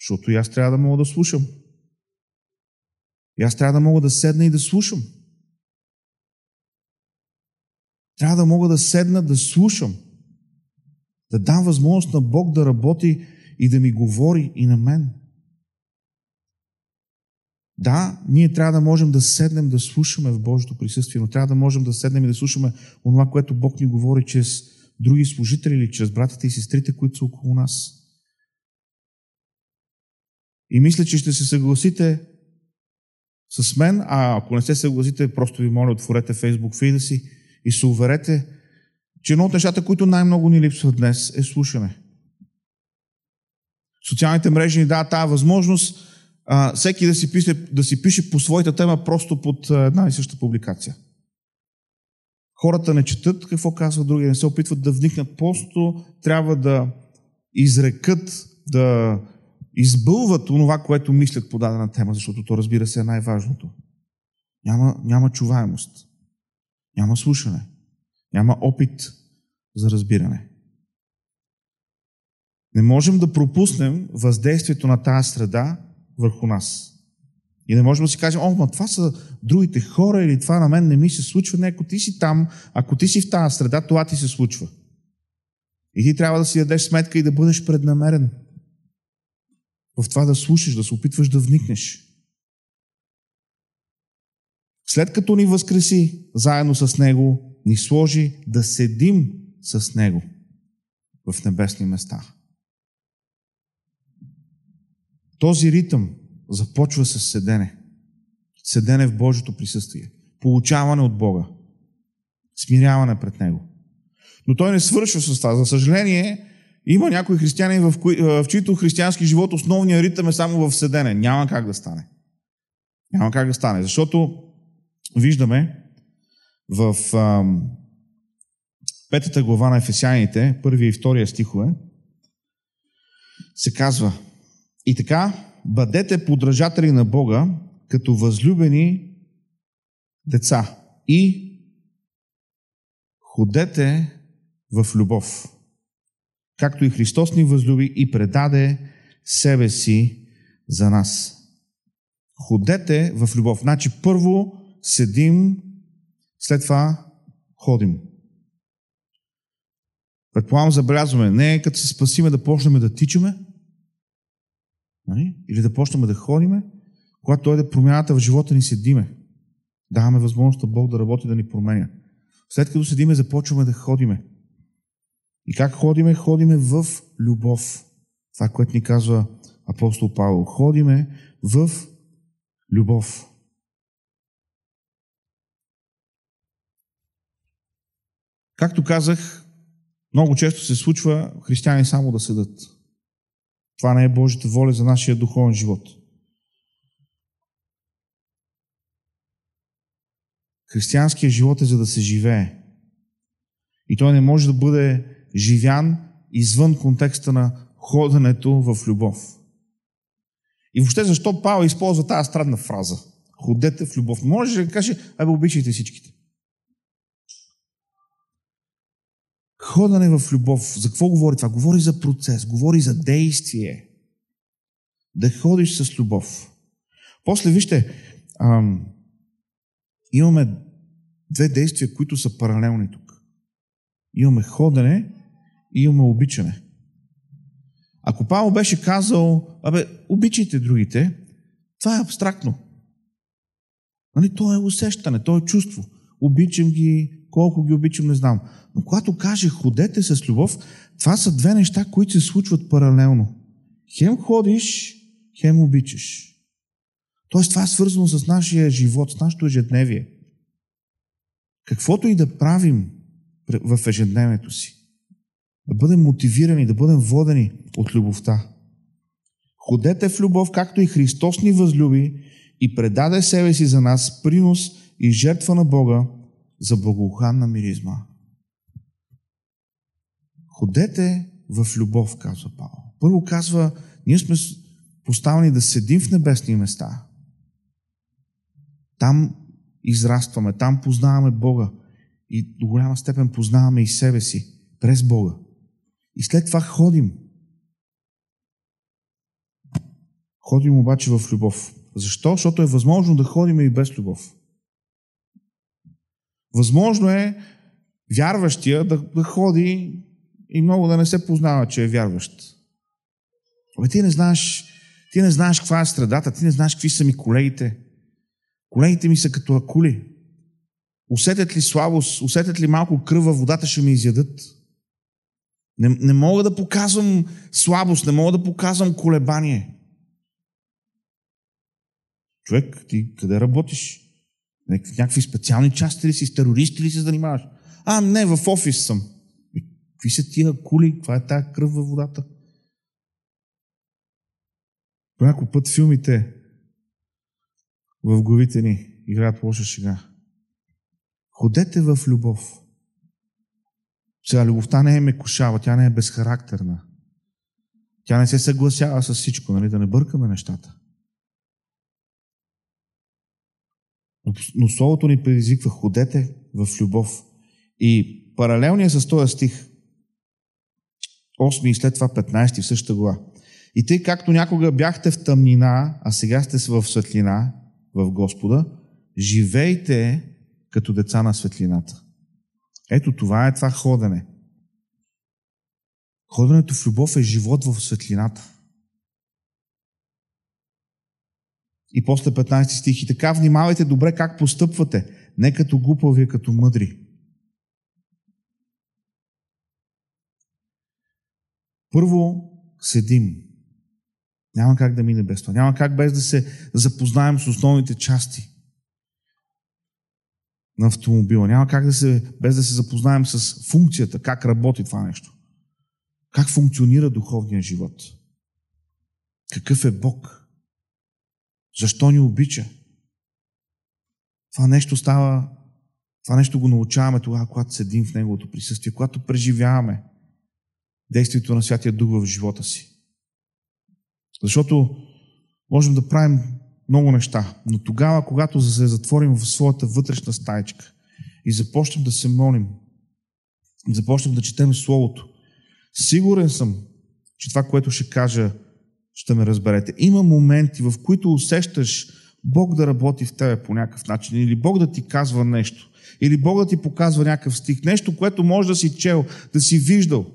защото 0.01 0.31
и 0.31 0.35
аз 0.35 0.49
трябва 0.49 0.71
да 0.71 0.79
мога 0.79 0.97
да 0.97 1.05
слушам. 1.05 1.47
И 3.43 3.45
аз 3.45 3.57
трябва 3.57 3.73
да 3.73 3.81
мога 3.81 4.01
да 4.01 4.11
седна 4.11 4.45
и 4.45 4.51
да 4.51 4.59
слушам. 4.59 5.03
Трябва 8.19 8.37
да 8.37 8.47
мога 8.47 8.69
да 8.69 8.79
седна 8.79 9.23
да 9.23 9.37
слушам. 9.37 9.97
Да 11.31 11.39
дам 11.39 11.65
възможност 11.65 12.15
на 12.15 12.21
Бог 12.21 12.55
да 12.55 12.67
работи 12.67 13.27
и 13.59 13.69
да 13.69 13.81
ми 13.81 13.93
говори 13.93 14.53
и 14.57 14.67
на 14.67 14.77
мен. 14.77 15.11
Да, 17.79 18.23
ние 18.29 18.53
трябва 18.53 18.73
да 18.73 18.81
можем 18.81 19.13
да 19.13 19.21
седнем 19.21 19.69
да 19.69 19.81
слушаме 19.81 20.31
в 20.31 20.43
Божието 20.43 20.79
присъствие, 20.79 21.21
но 21.21 21.29
трябва 21.29 21.47
да 21.47 21.55
можем 21.55 21.85
да 21.85 21.93
седнем 21.93 22.25
и 22.25 22.29
да 22.29 22.35
слушаме 22.35 22.73
онова, 23.05 23.31
което 23.31 23.55
Бог 23.55 23.81
ни 23.81 23.87
говори 23.87 24.25
чрез 24.27 24.63
други 25.01 25.25
служители 25.25 25.75
или 25.75 25.91
чрез 25.91 26.11
братята 26.11 26.47
и 26.47 26.51
сестрите, 26.51 26.97
които 26.97 27.19
са 27.19 27.25
около 27.25 27.55
нас. 27.55 27.93
И 30.71 30.81
мисля, 30.81 31.05
че 31.05 31.19
ще 31.19 31.33
се 31.33 31.45
съгласите 31.45 32.32
с 33.61 33.77
мен, 33.77 34.01
а 34.07 34.37
ако 34.37 34.55
не 34.55 34.63
се 34.63 34.75
съгласите, 34.75 35.35
просто 35.35 35.63
ви 35.63 35.71
моля, 35.71 35.93
отворете 35.93 36.35
Facebook 36.35 36.79
фида 36.79 37.01
си 37.01 37.23
и 37.65 37.73
се 37.73 37.87
уверете, 37.87 38.47
че 39.23 39.33
едно 39.33 39.45
от 39.45 39.53
нещата, 39.53 39.85
които 39.85 40.07
най-много 40.07 40.49
ни 40.49 40.61
липсват 40.61 40.97
днес, 40.97 41.37
е 41.37 41.43
слушане. 41.43 41.97
Социалните 44.09 44.51
мрежи 44.51 44.79
ни 44.79 44.87
дават 44.87 45.11
тази 45.11 45.31
възможност 45.31 46.09
а, 46.47 46.75
всеки 46.75 47.07
да 47.07 47.15
си, 47.15 47.33
пише, 47.33 47.55
да 47.55 47.85
си 47.85 48.03
пише 48.03 48.31
по 48.31 48.41
своята 48.41 48.77
тема 48.77 49.05
просто 49.05 49.41
под 49.41 49.71
една 49.71 50.09
и 50.09 50.13
съща 50.13 50.39
публикация. 50.39 50.97
Хората 52.55 52.95
не 52.95 53.05
четат 53.05 53.47
какво 53.47 53.75
казва 53.75 54.05
другия, 54.05 54.29
не 54.29 54.35
се 54.35 54.47
опитват 54.47 54.83
да 54.83 54.93
вникнат, 54.93 55.37
просто 55.37 56.05
трябва 56.23 56.57
да 56.57 56.89
изрекат, 57.55 58.47
да 58.67 59.19
избълват 59.75 60.51
онова, 60.51 60.79
което 60.79 61.13
мислят 61.13 61.51
по 61.51 61.59
дадена 61.59 61.91
тема, 61.91 62.15
защото 62.15 62.45
то 62.45 62.57
разбира 62.57 62.87
се 62.87 63.01
е 63.01 63.05
най-важното. 63.05 63.71
Няма, 64.65 65.01
няма 65.05 65.31
чуваемост, 65.31 66.09
няма 66.97 67.17
слушане, 67.17 67.67
няма 68.33 68.57
опит 68.61 69.13
за 69.77 69.91
разбиране. 69.91 70.49
Не 72.75 72.83
можем 72.83 73.19
да 73.19 73.33
пропуснем 73.33 74.09
въздействието 74.13 74.87
на 74.87 75.03
тази 75.03 75.31
среда 75.31 75.81
върху 76.19 76.47
нас. 76.47 76.93
И 77.69 77.75
не 77.75 77.83
можем 77.83 78.05
да 78.05 78.09
си 78.09 78.19
кажем, 78.19 78.41
о, 78.41 78.55
ма 78.55 78.71
това 78.71 78.87
са 78.87 79.13
другите 79.43 79.81
хора 79.81 80.25
или 80.25 80.41
това 80.41 80.61
на 80.61 80.69
мен 80.69 80.89
не 80.89 80.97
ми 80.97 81.11
се 81.11 81.23
случва. 81.23 81.59
Не, 81.59 81.67
ако 81.67 81.85
ти 81.85 81.99
си 81.99 82.19
там, 82.19 82.49
ако 82.75 82.97
ти 82.97 83.09
си 83.09 83.21
в 83.21 83.31
тази 83.31 83.57
среда, 83.57 83.81
това 83.81 84.05
ти 84.05 84.17
се 84.17 84.29
случва. 84.29 84.69
И 85.95 86.05
ти 86.05 86.17
трябва 86.17 86.39
да 86.39 86.45
си 86.45 86.59
дадеш 86.59 86.83
сметка 86.83 87.19
и 87.19 87.23
да 87.23 87.33
бъдеш 87.33 87.65
преднамерен 87.65 88.31
в 89.97 90.09
това 90.09 90.25
да 90.25 90.35
слушаш, 90.35 90.75
да 90.75 90.85
се 90.85 90.95
опитваш 90.95 91.29
да 91.29 91.39
вникнеш. 91.41 92.09
След 94.87 95.13
като 95.13 95.37
ни 95.37 95.47
възкреси 95.47 96.31
заедно 96.35 96.75
с 96.75 96.99
Него, 96.99 97.57
ни 97.67 97.77
сложи 97.77 98.37
да 98.47 98.63
седим 98.63 99.33
с 99.63 99.95
Него 99.95 100.23
в 101.33 101.45
небесни 101.45 101.87
места. 101.87 102.35
Този 105.39 105.73
ритъм 105.73 106.15
започва 106.51 107.07
с 107.07 107.21
седене. 107.21 107.77
Седене 108.65 109.07
в 109.07 109.17
Божието 109.17 109.57
присъствие. 109.57 110.11
Получаване 110.41 111.03
от 111.03 111.19
Бога. 111.19 111.47
Смиряване 112.57 113.21
пред 113.21 113.41
Него. 113.41 113.69
Но 114.49 114.55
той 114.55 114.73
не 114.73 114.81
свършва 114.81 115.21
с 115.21 115.37
това. 115.41 115.57
За 115.57 115.67
съжаление, 115.67 116.52
има 116.87 117.11
някои 117.11 117.39
християни, 117.39 117.79
в, 117.79 117.95
кои, 118.01 118.17
в 118.17 118.45
чието 118.49 118.75
християнски 118.75 119.27
живот 119.27 119.53
основният 119.53 120.03
ритъм 120.03 120.29
е 120.29 120.33
само 120.33 120.71
в 120.71 120.75
седене. 120.75 121.15
Няма 121.15 121.47
как 121.47 121.67
да 121.67 121.75
стане. 121.75 122.07
Няма 123.13 123.31
как 123.31 123.47
да 123.47 123.55
стане. 123.55 123.83
Защото 123.83 124.43
виждаме 125.17 125.79
в 126.69 127.17
ам, 127.17 127.63
петата 129.11 129.43
глава 129.43 129.71
на 129.71 129.77
Ефесяните, 129.77 130.61
първия 130.63 130.89
и 130.89 130.93
втория 130.93 131.27
стихове, 131.27 131.75
се 133.55 133.75
казва 133.75 134.13
и 134.87 134.95
така, 134.95 135.33
бъдете 135.65 136.25
подражатели 136.25 136.93
на 136.93 137.05
Бога, 137.05 137.49
като 137.89 138.15
възлюбени 138.15 139.11
деца 140.27 140.79
и 141.09 141.53
ходете 143.21 144.17
в 144.73 144.87
любов, 144.95 145.49
както 146.63 146.85
и 146.85 146.91
Христос 146.91 147.37
ни 147.37 147.45
възлюби 147.45 147.93
и 147.97 148.11
предаде 148.11 148.79
себе 149.25 149.69
си 149.69 150.27
за 150.69 150.91
нас. 150.91 151.37
Ходете 152.49 153.13
в 153.17 153.37
любов. 153.37 153.61
Значи 153.61 153.91
първо 154.03 154.53
седим, 154.83 155.57
след 156.39 156.63
това 156.63 157.07
ходим. 157.57 157.99
Предполагам, 160.33 160.71
забелязваме, 160.71 161.31
не 161.31 161.55
е 161.55 161.63
като 161.63 161.79
се 161.79 161.89
спасиме 161.89 162.31
да 162.31 162.45
почнем 162.45 162.81
да 162.81 162.95
тичаме, 162.95 163.39
Нали? 165.07 165.37
Или 165.49 165.63
да 165.63 165.73
почнем 165.73 166.07
да 166.07 166.15
ходиме, 166.15 166.63
когато 167.23 167.43
дойде 167.43 167.71
промяната 167.71 168.15
в 168.15 168.19
живота 168.19 168.55
ни, 168.55 168.63
седиме. 168.63 169.17
Даваме 169.91 170.19
възможност 170.19 170.73
Бог 170.73 170.91
да 170.91 170.99
работи, 170.99 171.29
да 171.29 171.37
ни 171.37 171.49
променя. 171.49 171.89
След 172.49 172.69
като 172.69 172.85
седиме, 172.85 173.15
започваме 173.15 173.65
да 173.65 173.73
ходиме. 173.73 174.25
И 175.47 175.55
как 175.55 175.73
ходиме? 175.73 176.15
Ходиме 176.15 176.57
в 176.57 176.85
любов. 177.19 177.85
Това, 178.35 178.49
което 178.49 178.73
ни 178.73 178.83
казва 178.83 179.27
апостол 179.67 180.15
Павел. 180.15 180.45
Ходиме 180.45 181.19
в 181.43 181.71
любов. 182.73 183.29
Както 188.57 188.85
казах, 188.85 189.47
много 190.15 190.35
често 190.37 190.65
се 190.65 190.75
случва 190.75 191.33
християни 191.47 191.85
само 191.85 192.13
да 192.13 192.21
седат. 192.21 192.61
Това 193.79 193.95
не 193.95 194.05
е 194.05 194.09
Божията 194.09 194.49
воля 194.49 194.73
за 194.73 194.85
нашия 194.85 195.17
духовен 195.17 195.55
живот. 195.55 195.89
Християнският 200.67 201.33
живот 201.33 201.61
е 201.61 201.65
за 201.65 201.79
да 201.79 201.87
се 201.87 202.01
живее. 202.01 202.59
И 203.89 203.97
той 203.97 204.13
не 204.13 204.21
може 204.21 204.47
да 204.47 204.53
бъде 204.53 205.12
живян 205.37 205.99
извън 206.33 206.79
контекста 206.79 207.33
на 207.33 207.67
ходенето 207.77 208.63
в 208.63 208.87
любов. 208.87 209.39
И 210.75 210.81
въобще 210.81 211.05
защо 211.05 211.43
Павел 211.43 211.67
използва 211.67 212.07
тази 212.07 212.29
странна 212.29 212.57
фраза? 212.57 212.97
Ходете 213.33 213.87
в 213.87 213.97
любов. 213.97 214.23
Може 214.23 214.61
ли 214.61 214.67
да 214.67 214.73
каже, 214.73 214.99
абе 215.19 215.31
обичайте 215.31 215.73
всичките. 215.73 216.15
Ходане 219.63 220.19
в 220.19 220.33
любов. 220.33 220.79
За 220.79 220.89
какво 220.89 221.09
говори 221.09 221.37
това? 221.37 221.49
Говори 221.49 221.81
за 221.81 222.01
процес, 222.01 222.47
говори 222.47 222.81
за 222.81 222.99
действие. 222.99 223.89
Да 225.15 225.31
ходиш 225.31 225.77
с 225.77 225.99
любов. 225.99 226.53
После 227.25 227.51
вижте, 227.51 227.95
ам, 228.41 228.87
имаме 230.13 230.57
две 231.31 231.49
действия, 231.49 231.95
които 231.95 232.17
са 232.17 232.39
паралелни 232.39 232.91
тук. 232.91 233.23
Имаме 234.15 234.43
ходене 234.43 235.22
и 235.75 235.83
имаме 235.83 236.03
обичане. 236.03 236.63
Ако 238.03 238.29
Павел 238.29 238.51
беше 238.51 238.81
казал, 238.81 239.49
абе, 239.63 239.87
обичайте 240.09 240.61
другите, 240.61 241.15
това 241.81 241.97
е 241.97 242.01
абстрактно. 242.01 242.59
Нали, 244.17 244.35
то 244.35 244.53
е 244.53 244.57
усещане, 244.57 245.23
то 245.25 245.37
е 245.37 245.41
чувство. 245.41 245.85
Обичам 246.21 246.71
ги, 246.71 247.11
колко 247.31 247.65
ги 247.65 247.73
обичам, 247.73 248.07
не 248.07 248.15
знам. 248.15 248.41
Но 248.75 248.85
когато 248.85 249.17
каже 249.17 249.49
ходете 249.49 250.03
с 250.03 250.29
любов, 250.29 250.59
това 250.99 251.17
са 251.17 251.37
две 251.37 251.55
неща, 251.55 251.85
които 251.85 252.13
се 252.13 252.21
случват 252.21 252.69
паралелно. 252.69 253.35
Хем 253.99 254.17
ходиш, 254.17 254.97
хем 255.41 255.61
обичаш. 255.61 256.29
Тоест 257.29 257.51
това 257.51 257.63
е 257.63 257.67
свързано 257.67 258.07
с 258.07 258.27
нашия 258.27 258.71
живот, 258.71 259.11
с 259.11 259.21
нашето 259.21 259.47
ежедневие. 259.47 260.09
Каквото 261.65 262.09
и 262.09 262.15
да 262.15 262.39
правим 262.39 262.91
в 263.49 263.87
ежедневието 263.87 264.51
си, 264.51 264.82
да 265.69 265.75
бъдем 265.75 266.03
мотивирани, 266.03 266.67
да 266.67 266.75
бъдем 266.75 266.97
водени 266.97 267.53
от 267.77 267.95
любовта. 267.95 268.49
Ходете 269.57 270.09
в 270.09 270.21
любов, 270.21 270.51
както 270.51 270.81
и 270.81 270.87
Христос 270.87 271.43
ни 271.43 271.53
възлюби 271.53 272.15
и 272.61 272.75
предаде 272.75 273.23
себе 273.23 273.55
си 273.55 273.67
за 273.67 273.81
нас 273.81 274.23
принос 274.23 274.71
и 274.99 275.11
жертва 275.11 275.55
на 275.55 275.65
Бога 275.65 276.07
за 276.61 276.77
благоуханна 276.77 277.47
миризма. 277.47 278.07
Ходете 280.47 281.31
в 281.51 281.67
любов, 281.77 282.19
казва 282.19 282.51
Павел. 282.57 282.83
Първо 283.01 283.25
казва, 283.25 283.73
ние 284.07 284.19
сме 284.19 284.37
поставени 285.05 285.51
да 285.51 285.61
седим 285.61 286.01
в 286.01 286.11
небесни 286.11 286.57
места. 286.57 287.07
Там 288.99 289.35
израстваме, 289.85 290.53
там 290.53 290.81
познаваме 290.81 291.31
Бога 291.31 291.71
и 292.31 292.57
до 292.59 292.67
голяма 292.67 292.97
степен 292.97 293.29
познаваме 293.29 293.83
и 293.83 293.87
себе 293.87 294.21
си 294.21 294.61
през 294.81 295.03
Бога. 295.03 295.35
И 296.17 296.23
след 296.23 296.47
това 296.47 296.61
ходим. 296.61 297.13
Ходим 300.41 300.79
обаче 300.79 301.11
в 301.11 301.33
любов. 301.33 301.75
Защо? 301.97 302.31
Защото 302.31 302.63
е 302.63 302.67
възможно 302.67 303.17
да 303.17 303.25
ходим 303.25 303.61
и 303.61 303.71
без 303.71 303.99
любов. 303.99 304.35
Възможно 306.55 307.09
е 307.09 307.39
вярващия 308.17 308.85
да, 308.85 308.99
да 308.99 309.23
ходи 309.23 310.03
и 310.49 310.63
много 310.63 310.87
да 310.87 310.97
не 310.97 311.07
се 311.07 311.27
познава, 311.27 311.69
че 311.69 311.85
е 311.85 311.89
вярващ. 311.89 312.33
Абе, 313.79 313.89
ти 313.89 314.03
не 314.03 314.11
знаеш, 314.11 314.65
ти 315.13 315.23
не 315.23 315.31
знаеш 315.31 315.61
каква 315.61 315.81
е 315.81 315.87
средата, 315.87 316.33
ти 316.33 316.45
не 316.45 316.51
знаеш 316.51 316.75
какви 316.75 316.91
са 316.91 317.05
ми 317.05 317.17
колегите. 317.17 317.79
Колегите 318.71 319.09
ми 319.09 319.17
са 319.17 319.33
като 319.33 319.55
акули. 319.55 320.09
Усетят 321.11 321.57
ли 321.57 321.61
слабост, 321.61 322.23
усетят 322.23 322.61
ли 322.61 322.67
малко 322.67 323.05
кръв 323.05 323.25
във 323.25 323.39
водата, 323.39 323.67
ще 323.67 323.83
ме 323.83 323.91
изядат. 323.91 324.41
Не, 325.83 325.89
не 325.89 326.13
мога 326.13 326.43
да 326.43 326.55
показвам 326.55 327.27
слабост, 327.53 328.07
не 328.07 328.13
мога 328.13 328.39
да 328.39 328.45
показвам 328.45 328.95
колебание. 328.95 329.79
Човек, 332.45 332.85
ти 332.89 333.15
къде 333.15 333.41
работиш? 333.41 334.01
В 334.67 334.99
някакви 334.99 335.23
специални 335.23 335.71
части 335.71 336.09
ли 336.09 336.13
си, 336.13 336.27
с 336.27 336.35
терористи 336.35 336.83
ли 336.83 336.91
се 336.91 337.01
занимаваш? 337.01 337.43
А, 337.85 338.01
не, 338.01 338.27
в 338.27 338.49
офис 338.49 338.87
съм. 338.87 339.03
Какви 339.93 340.11
са 340.11 340.31
тия 340.31 340.63
кули? 340.63 340.95
Каква 340.95 341.17
е 341.17 341.27
тая 341.27 341.53
кръв 341.53 341.73
във 341.73 341.89
водата? 341.89 342.25
По 345.19 345.25
някой 345.25 345.51
път 345.51 345.69
филмите 345.69 346.35
в 348.05 348.23
главите 348.23 348.63
ни 348.63 348.95
играят 349.07 349.43
лоша 349.43 349.65
шега. 349.65 350.09
Ходете 351.31 351.81
в 351.81 351.99
любов. 352.07 352.62
Сега, 354.25 354.47
любовта 354.47 354.83
не 354.83 354.97
е 354.97 355.01
мекушава, 355.01 355.59
тя 355.59 355.77
не 355.77 355.87
е 355.87 355.91
безхарактерна. 355.91 356.83
Тя 358.05 358.19
не 358.19 358.27
се 358.27 358.39
съгласява 358.39 359.03
с 359.03 359.15
всичко, 359.15 359.53
нали? 359.53 359.69
да 359.69 359.79
не 359.79 359.87
бъркаме 359.87 360.29
нещата. 360.29 360.75
Но 364.55 364.69
Словото 364.69 365.09
ни 365.09 365.23
предизвиква, 365.23 365.71
ходете 365.71 366.35
в 366.55 366.69
любов. 366.81 367.25
И 367.81 368.23
паралелният 368.37 368.93
с 368.93 369.07
този 369.07 369.33
стих, 369.33 369.67
8 371.41 371.71
и 371.71 371.75
след 371.75 371.95
това 371.95 372.09
15 372.09 372.63
в 372.63 372.67
същата 372.67 372.95
глава. 372.95 373.19
И 373.75 373.87
тъй 373.87 374.03
както 374.03 374.33
някога 374.33 374.73
бяхте 374.73 375.11
в 375.11 375.25
тъмнина, 375.25 376.01
а 376.03 376.13
сега 376.13 376.43
сте 376.43 376.71
в 376.71 376.83
светлина, 376.83 377.55
в 377.95 378.11
Господа, 378.11 378.67
живейте 379.19 380.29
като 380.71 380.93
деца 380.93 381.23
на 381.23 381.35
светлината. 381.35 382.02
Ето 382.91 383.17
това 383.17 383.47
е 383.47 383.55
това 383.55 383.71
ходене. 383.71 384.27
Ходенето 386.29 386.75
в 386.75 386.87
любов 386.87 387.17
е 387.17 387.23
живот 387.23 387.65
в 387.65 387.81
светлината. 387.81 388.53
И 391.93 392.05
после 392.05 392.31
15 392.31 392.63
стих. 392.69 393.03
И 393.03 393.07
така 393.07 393.33
внимавайте 393.33 393.85
добре 393.85 394.15
как 394.15 394.39
постъпвате. 394.39 395.31
Не 395.39 395.55
като 395.55 395.79
глупави, 395.79 396.23
а 396.23 396.29
като 396.29 396.53
мъдри. 396.53 396.99
Първо 401.91 402.51
седим. 402.81 403.43
Няма 404.55 404.77
как 404.77 404.95
да 404.95 405.03
мине 405.03 405.23
без 405.23 405.43
това. 405.43 405.53
Няма 405.53 405.75
как 405.75 405.97
без 405.97 406.13
да 406.13 406.21
се 406.21 406.71
запознаем 406.75 407.39
с 407.39 407.47
основните 407.47 407.95
части 407.95 408.52
на 410.79 410.87
автомобила. 410.87 411.49
Няма 411.49 411.67
как 411.67 411.85
да 411.85 411.93
се, 411.93 412.33
без 412.41 412.57
да 412.57 412.63
се 412.63 412.75
запознаем 412.75 413.27
с 413.27 413.69
функцията, 413.71 414.23
как 414.23 414.45
работи 414.45 414.85
това 414.85 415.03
нещо. 415.03 415.33
Как 416.31 416.49
функционира 416.49 417.11
духовния 417.11 417.63
живот. 417.63 418.03
Какъв 419.53 419.85
е 419.85 419.91
Бог. 419.91 420.49
Защо 421.81 422.11
ни 422.11 422.19
обича? 422.19 422.67
Това 424.53 424.67
нещо 424.67 424.97
става, 424.97 425.49
това 426.25 426.37
нещо 426.37 426.61
го 426.61 426.69
научаваме 426.69 427.21
тогава, 427.21 427.49
когато 427.49 427.73
седим 427.73 428.05
в 428.05 428.15
Неговото 428.15 428.51
присъствие, 428.51 428.93
когато 428.93 429.27
преживяваме 429.27 430.03
действието 431.11 431.55
на 431.55 431.63
Святия 431.63 431.93
Дух 431.93 432.11
в 432.11 432.27
живота 432.27 432.65
си. 432.65 432.89
Защото 434.43 434.97
можем 435.71 435.95
да 435.95 436.09
правим 436.09 436.41
много 436.93 437.13
неща, 437.13 437.55
но 437.67 437.79
тогава, 437.79 438.25
когато 438.25 438.61
се 438.61 438.87
затворим 438.87 439.35
в 439.35 439.49
своята 439.49 439.87
вътрешна 439.87 440.33
стаечка 440.33 440.93
и 441.45 441.53
започнем 441.53 442.05
да 442.05 442.13
се 442.13 442.29
молим, 442.29 442.67
започнем 443.89 444.35
да 444.35 444.43
четем 444.43 444.75
Словото, 444.75 445.29
сигурен 445.95 446.49
съм, 446.49 446.77
че 447.39 447.49
това, 447.49 447.63
което 447.63 447.91
ще 447.91 448.11
кажа, 448.11 448.51
ще 449.15 449.35
ме 449.35 449.47
разберете. 449.47 449.95
Има 449.99 450.23
моменти, 450.23 450.83
в 450.83 450.95
които 451.03 451.33
усещаш 451.33 452.09
Бог 452.45 452.75
да 452.75 452.87
работи 452.87 453.25
в 453.25 453.33
тебе 453.33 453.63
по 453.63 453.75
някакъв 453.75 454.09
начин, 454.09 454.39
или 454.39 454.57
Бог 454.57 454.79
да 454.79 454.93
ти 454.93 455.03
казва 455.03 455.45
нещо, 455.45 455.91
или 456.21 456.37
Бог 456.37 456.59
да 456.59 456.67
ти 456.67 456.77
показва 456.77 457.25
някакъв 457.25 457.57
стих, 457.57 457.83
нещо, 457.85 458.17
което 458.17 458.45
може 458.45 458.69
да 458.69 458.77
си 458.77 458.97
чел, 458.97 459.25
да 459.53 459.61
си 459.61 459.79
виждал, 459.79 460.27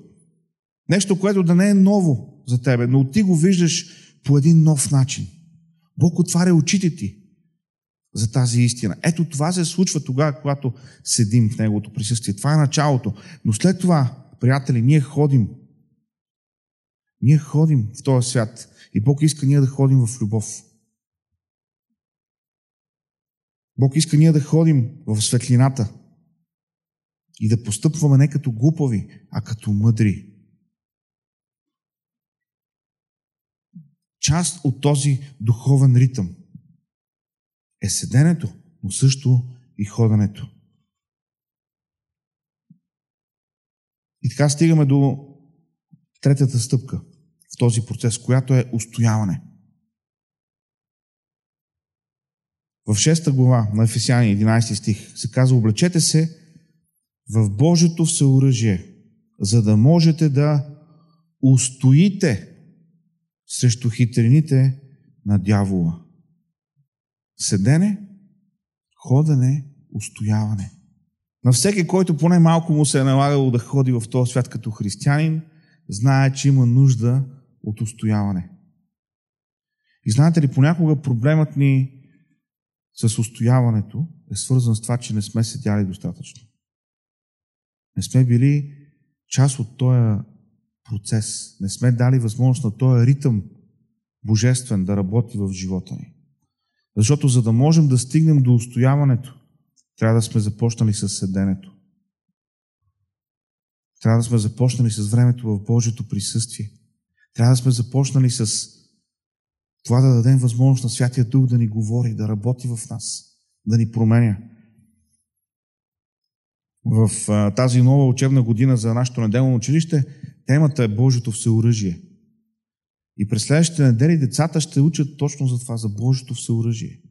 нещо, 0.89 1.19
което 1.19 1.43
да 1.43 1.55
не 1.55 1.69
е 1.69 1.73
ново 1.73 2.43
за 2.47 2.61
тебе, 2.61 2.87
но 2.87 3.11
ти 3.11 3.21
го 3.21 3.35
виждаш 3.35 3.85
по 4.23 4.37
един 4.37 4.63
нов 4.63 4.91
начин. 4.91 5.27
Бог 5.97 6.19
отваря 6.19 6.55
очите 6.55 6.95
ти 6.95 7.17
за 8.13 8.31
тази 8.31 8.61
истина. 8.61 8.95
Ето 9.03 9.29
това 9.29 9.51
се 9.51 9.65
случва 9.65 10.03
тогава, 10.03 10.41
когато 10.41 10.73
седим 11.03 11.49
в 11.49 11.57
Неговото 11.57 11.93
присъствие. 11.93 12.35
Това 12.35 12.53
е 12.53 12.57
началото. 12.57 13.13
Но 13.45 13.53
след 13.53 13.79
това, 13.79 14.27
приятели, 14.39 14.81
ние 14.81 15.01
ходим. 15.01 15.49
Ние 17.21 17.37
ходим 17.37 17.87
в 17.99 18.03
този 18.03 18.29
свят. 18.29 18.69
И 18.93 19.01
Бог 19.01 19.21
иска 19.21 19.45
ние 19.45 19.59
да 19.59 19.67
ходим 19.67 19.99
в 19.99 20.21
любов. 20.21 20.63
Бог 23.79 23.95
иска 23.95 24.17
ние 24.17 24.31
да 24.31 24.41
ходим 24.41 24.89
в 25.07 25.21
светлината 25.21 25.93
и 27.39 27.49
да 27.49 27.63
постъпваме 27.63 28.17
не 28.17 28.29
като 28.29 28.51
глупави, 28.51 29.09
а 29.31 29.41
като 29.41 29.71
мъдри. 29.71 30.26
Част 34.27 34.65
от 34.65 34.81
този 34.81 35.35
духовен 35.41 35.95
ритъм 35.95 36.35
е 37.81 37.89
седенето, 37.89 38.53
но 38.83 38.91
също 38.91 39.55
и 39.77 39.85
ходенето. 39.85 40.51
И 44.23 44.29
така 44.29 44.49
стигаме 44.49 44.85
до 44.85 45.27
третата 46.21 46.59
стъпка 46.59 47.01
в 47.53 47.57
този 47.57 47.85
процес, 47.85 48.17
която 48.17 48.53
е 48.53 48.69
устояване. 48.73 49.41
в 52.87 52.95
6 52.95 53.31
глава 53.31 53.71
на 53.73 53.83
Ефесяни, 53.83 54.37
11 54.37 54.73
стих, 54.73 55.17
се 55.17 55.31
казва, 55.31 55.57
облечете 55.57 56.01
се 56.01 56.37
в 57.29 57.49
Божието 57.49 58.05
всеоръжие, 58.05 58.85
за 59.39 59.63
да 59.63 59.77
можете 59.77 60.29
да 60.29 60.65
устоите 61.41 62.56
срещу 63.47 63.89
хитрините 63.89 64.81
на 65.25 65.37
дявола. 65.39 66.05
Седене, 67.37 68.07
ходене, 68.95 69.65
устояване. 69.93 70.71
На 71.43 71.51
всеки, 71.51 71.87
който 71.87 72.17
поне 72.17 72.39
малко 72.39 72.73
му 72.73 72.85
се 72.85 72.99
е 72.99 73.03
налагало 73.03 73.51
да 73.51 73.59
ходи 73.59 73.91
в 73.91 74.03
този 74.11 74.31
свят 74.31 74.49
като 74.49 74.71
християнин, 74.71 75.41
знае, 75.89 76.33
че 76.33 76.47
има 76.47 76.65
нужда 76.65 77.25
от 77.63 77.81
устояване. 77.81 78.49
И 80.05 80.11
знаете 80.11 80.41
ли, 80.41 80.47
понякога 80.47 81.01
проблемът 81.01 81.57
ни 81.57 81.93
с 82.93 83.19
устояването 83.19 84.07
е 84.31 84.35
свързан 84.35 84.75
с 84.75 84.81
това, 84.81 84.97
че 84.97 85.13
не 85.13 85.21
сме 85.21 85.43
седяли 85.43 85.85
достатъчно. 85.85 86.43
Не 87.97 88.03
сме 88.03 88.25
били 88.25 88.73
част 89.27 89.59
от 89.59 89.77
този 89.77 90.19
процес. 90.89 91.57
Не 91.61 91.69
сме 91.69 91.91
дали 91.91 92.19
възможност 92.19 92.63
на 92.63 92.77
този 92.77 93.05
ритъм 93.05 93.43
божествен 94.25 94.85
да 94.85 94.97
работи 94.97 95.37
в 95.37 95.51
живота 95.51 95.93
ни. 95.95 96.13
Защото 96.97 97.27
за 97.27 97.41
да 97.41 97.51
можем 97.51 97.87
да 97.87 97.97
стигнем 97.97 98.43
до 98.43 98.55
устояването, 98.55 99.39
трябва 99.97 100.15
да 100.15 100.21
сме 100.21 100.41
започнали 100.41 100.93
с 100.93 101.09
седенето. 101.09 101.73
Трябва 104.01 104.19
да 104.19 104.23
сме 104.23 104.37
започнали 104.37 104.91
с 104.91 105.07
времето 105.07 105.47
в 105.47 105.63
Божието 105.63 106.07
присъствие. 106.07 106.69
Трябва 107.33 107.53
да 107.53 107.57
сме 107.57 107.71
започнали 107.71 108.29
с 108.29 108.67
това 109.83 110.01
да 110.01 110.15
дадем 110.15 110.37
възможност 110.37 110.83
на 110.83 110.89
Святия 110.89 111.25
Дух 111.25 111.45
да 111.45 111.57
ни 111.57 111.67
говори, 111.67 112.15
да 112.15 112.27
работи 112.27 112.67
в 112.67 112.89
нас, 112.89 113.23
да 113.65 113.77
ни 113.77 113.91
променя. 113.91 114.37
В 116.85 117.09
тази 117.55 117.81
нова 117.81 118.07
учебна 118.07 118.43
година 118.43 118.77
за 118.77 118.93
нашето 118.93 119.21
неделно 119.21 119.55
училище 119.55 120.05
темата 120.47 120.83
е 120.83 120.95
Божието 120.95 121.31
всеоръжие. 121.31 122.01
И 123.17 123.27
през 123.27 123.43
следващите 123.43 123.83
недели 123.83 124.17
децата 124.17 124.61
ще 124.61 124.81
учат 124.81 125.17
точно 125.17 125.47
за 125.47 125.59
това, 125.59 125.77
за 125.77 125.89
Божието 125.89 126.33
всеоръжие. 126.33 127.01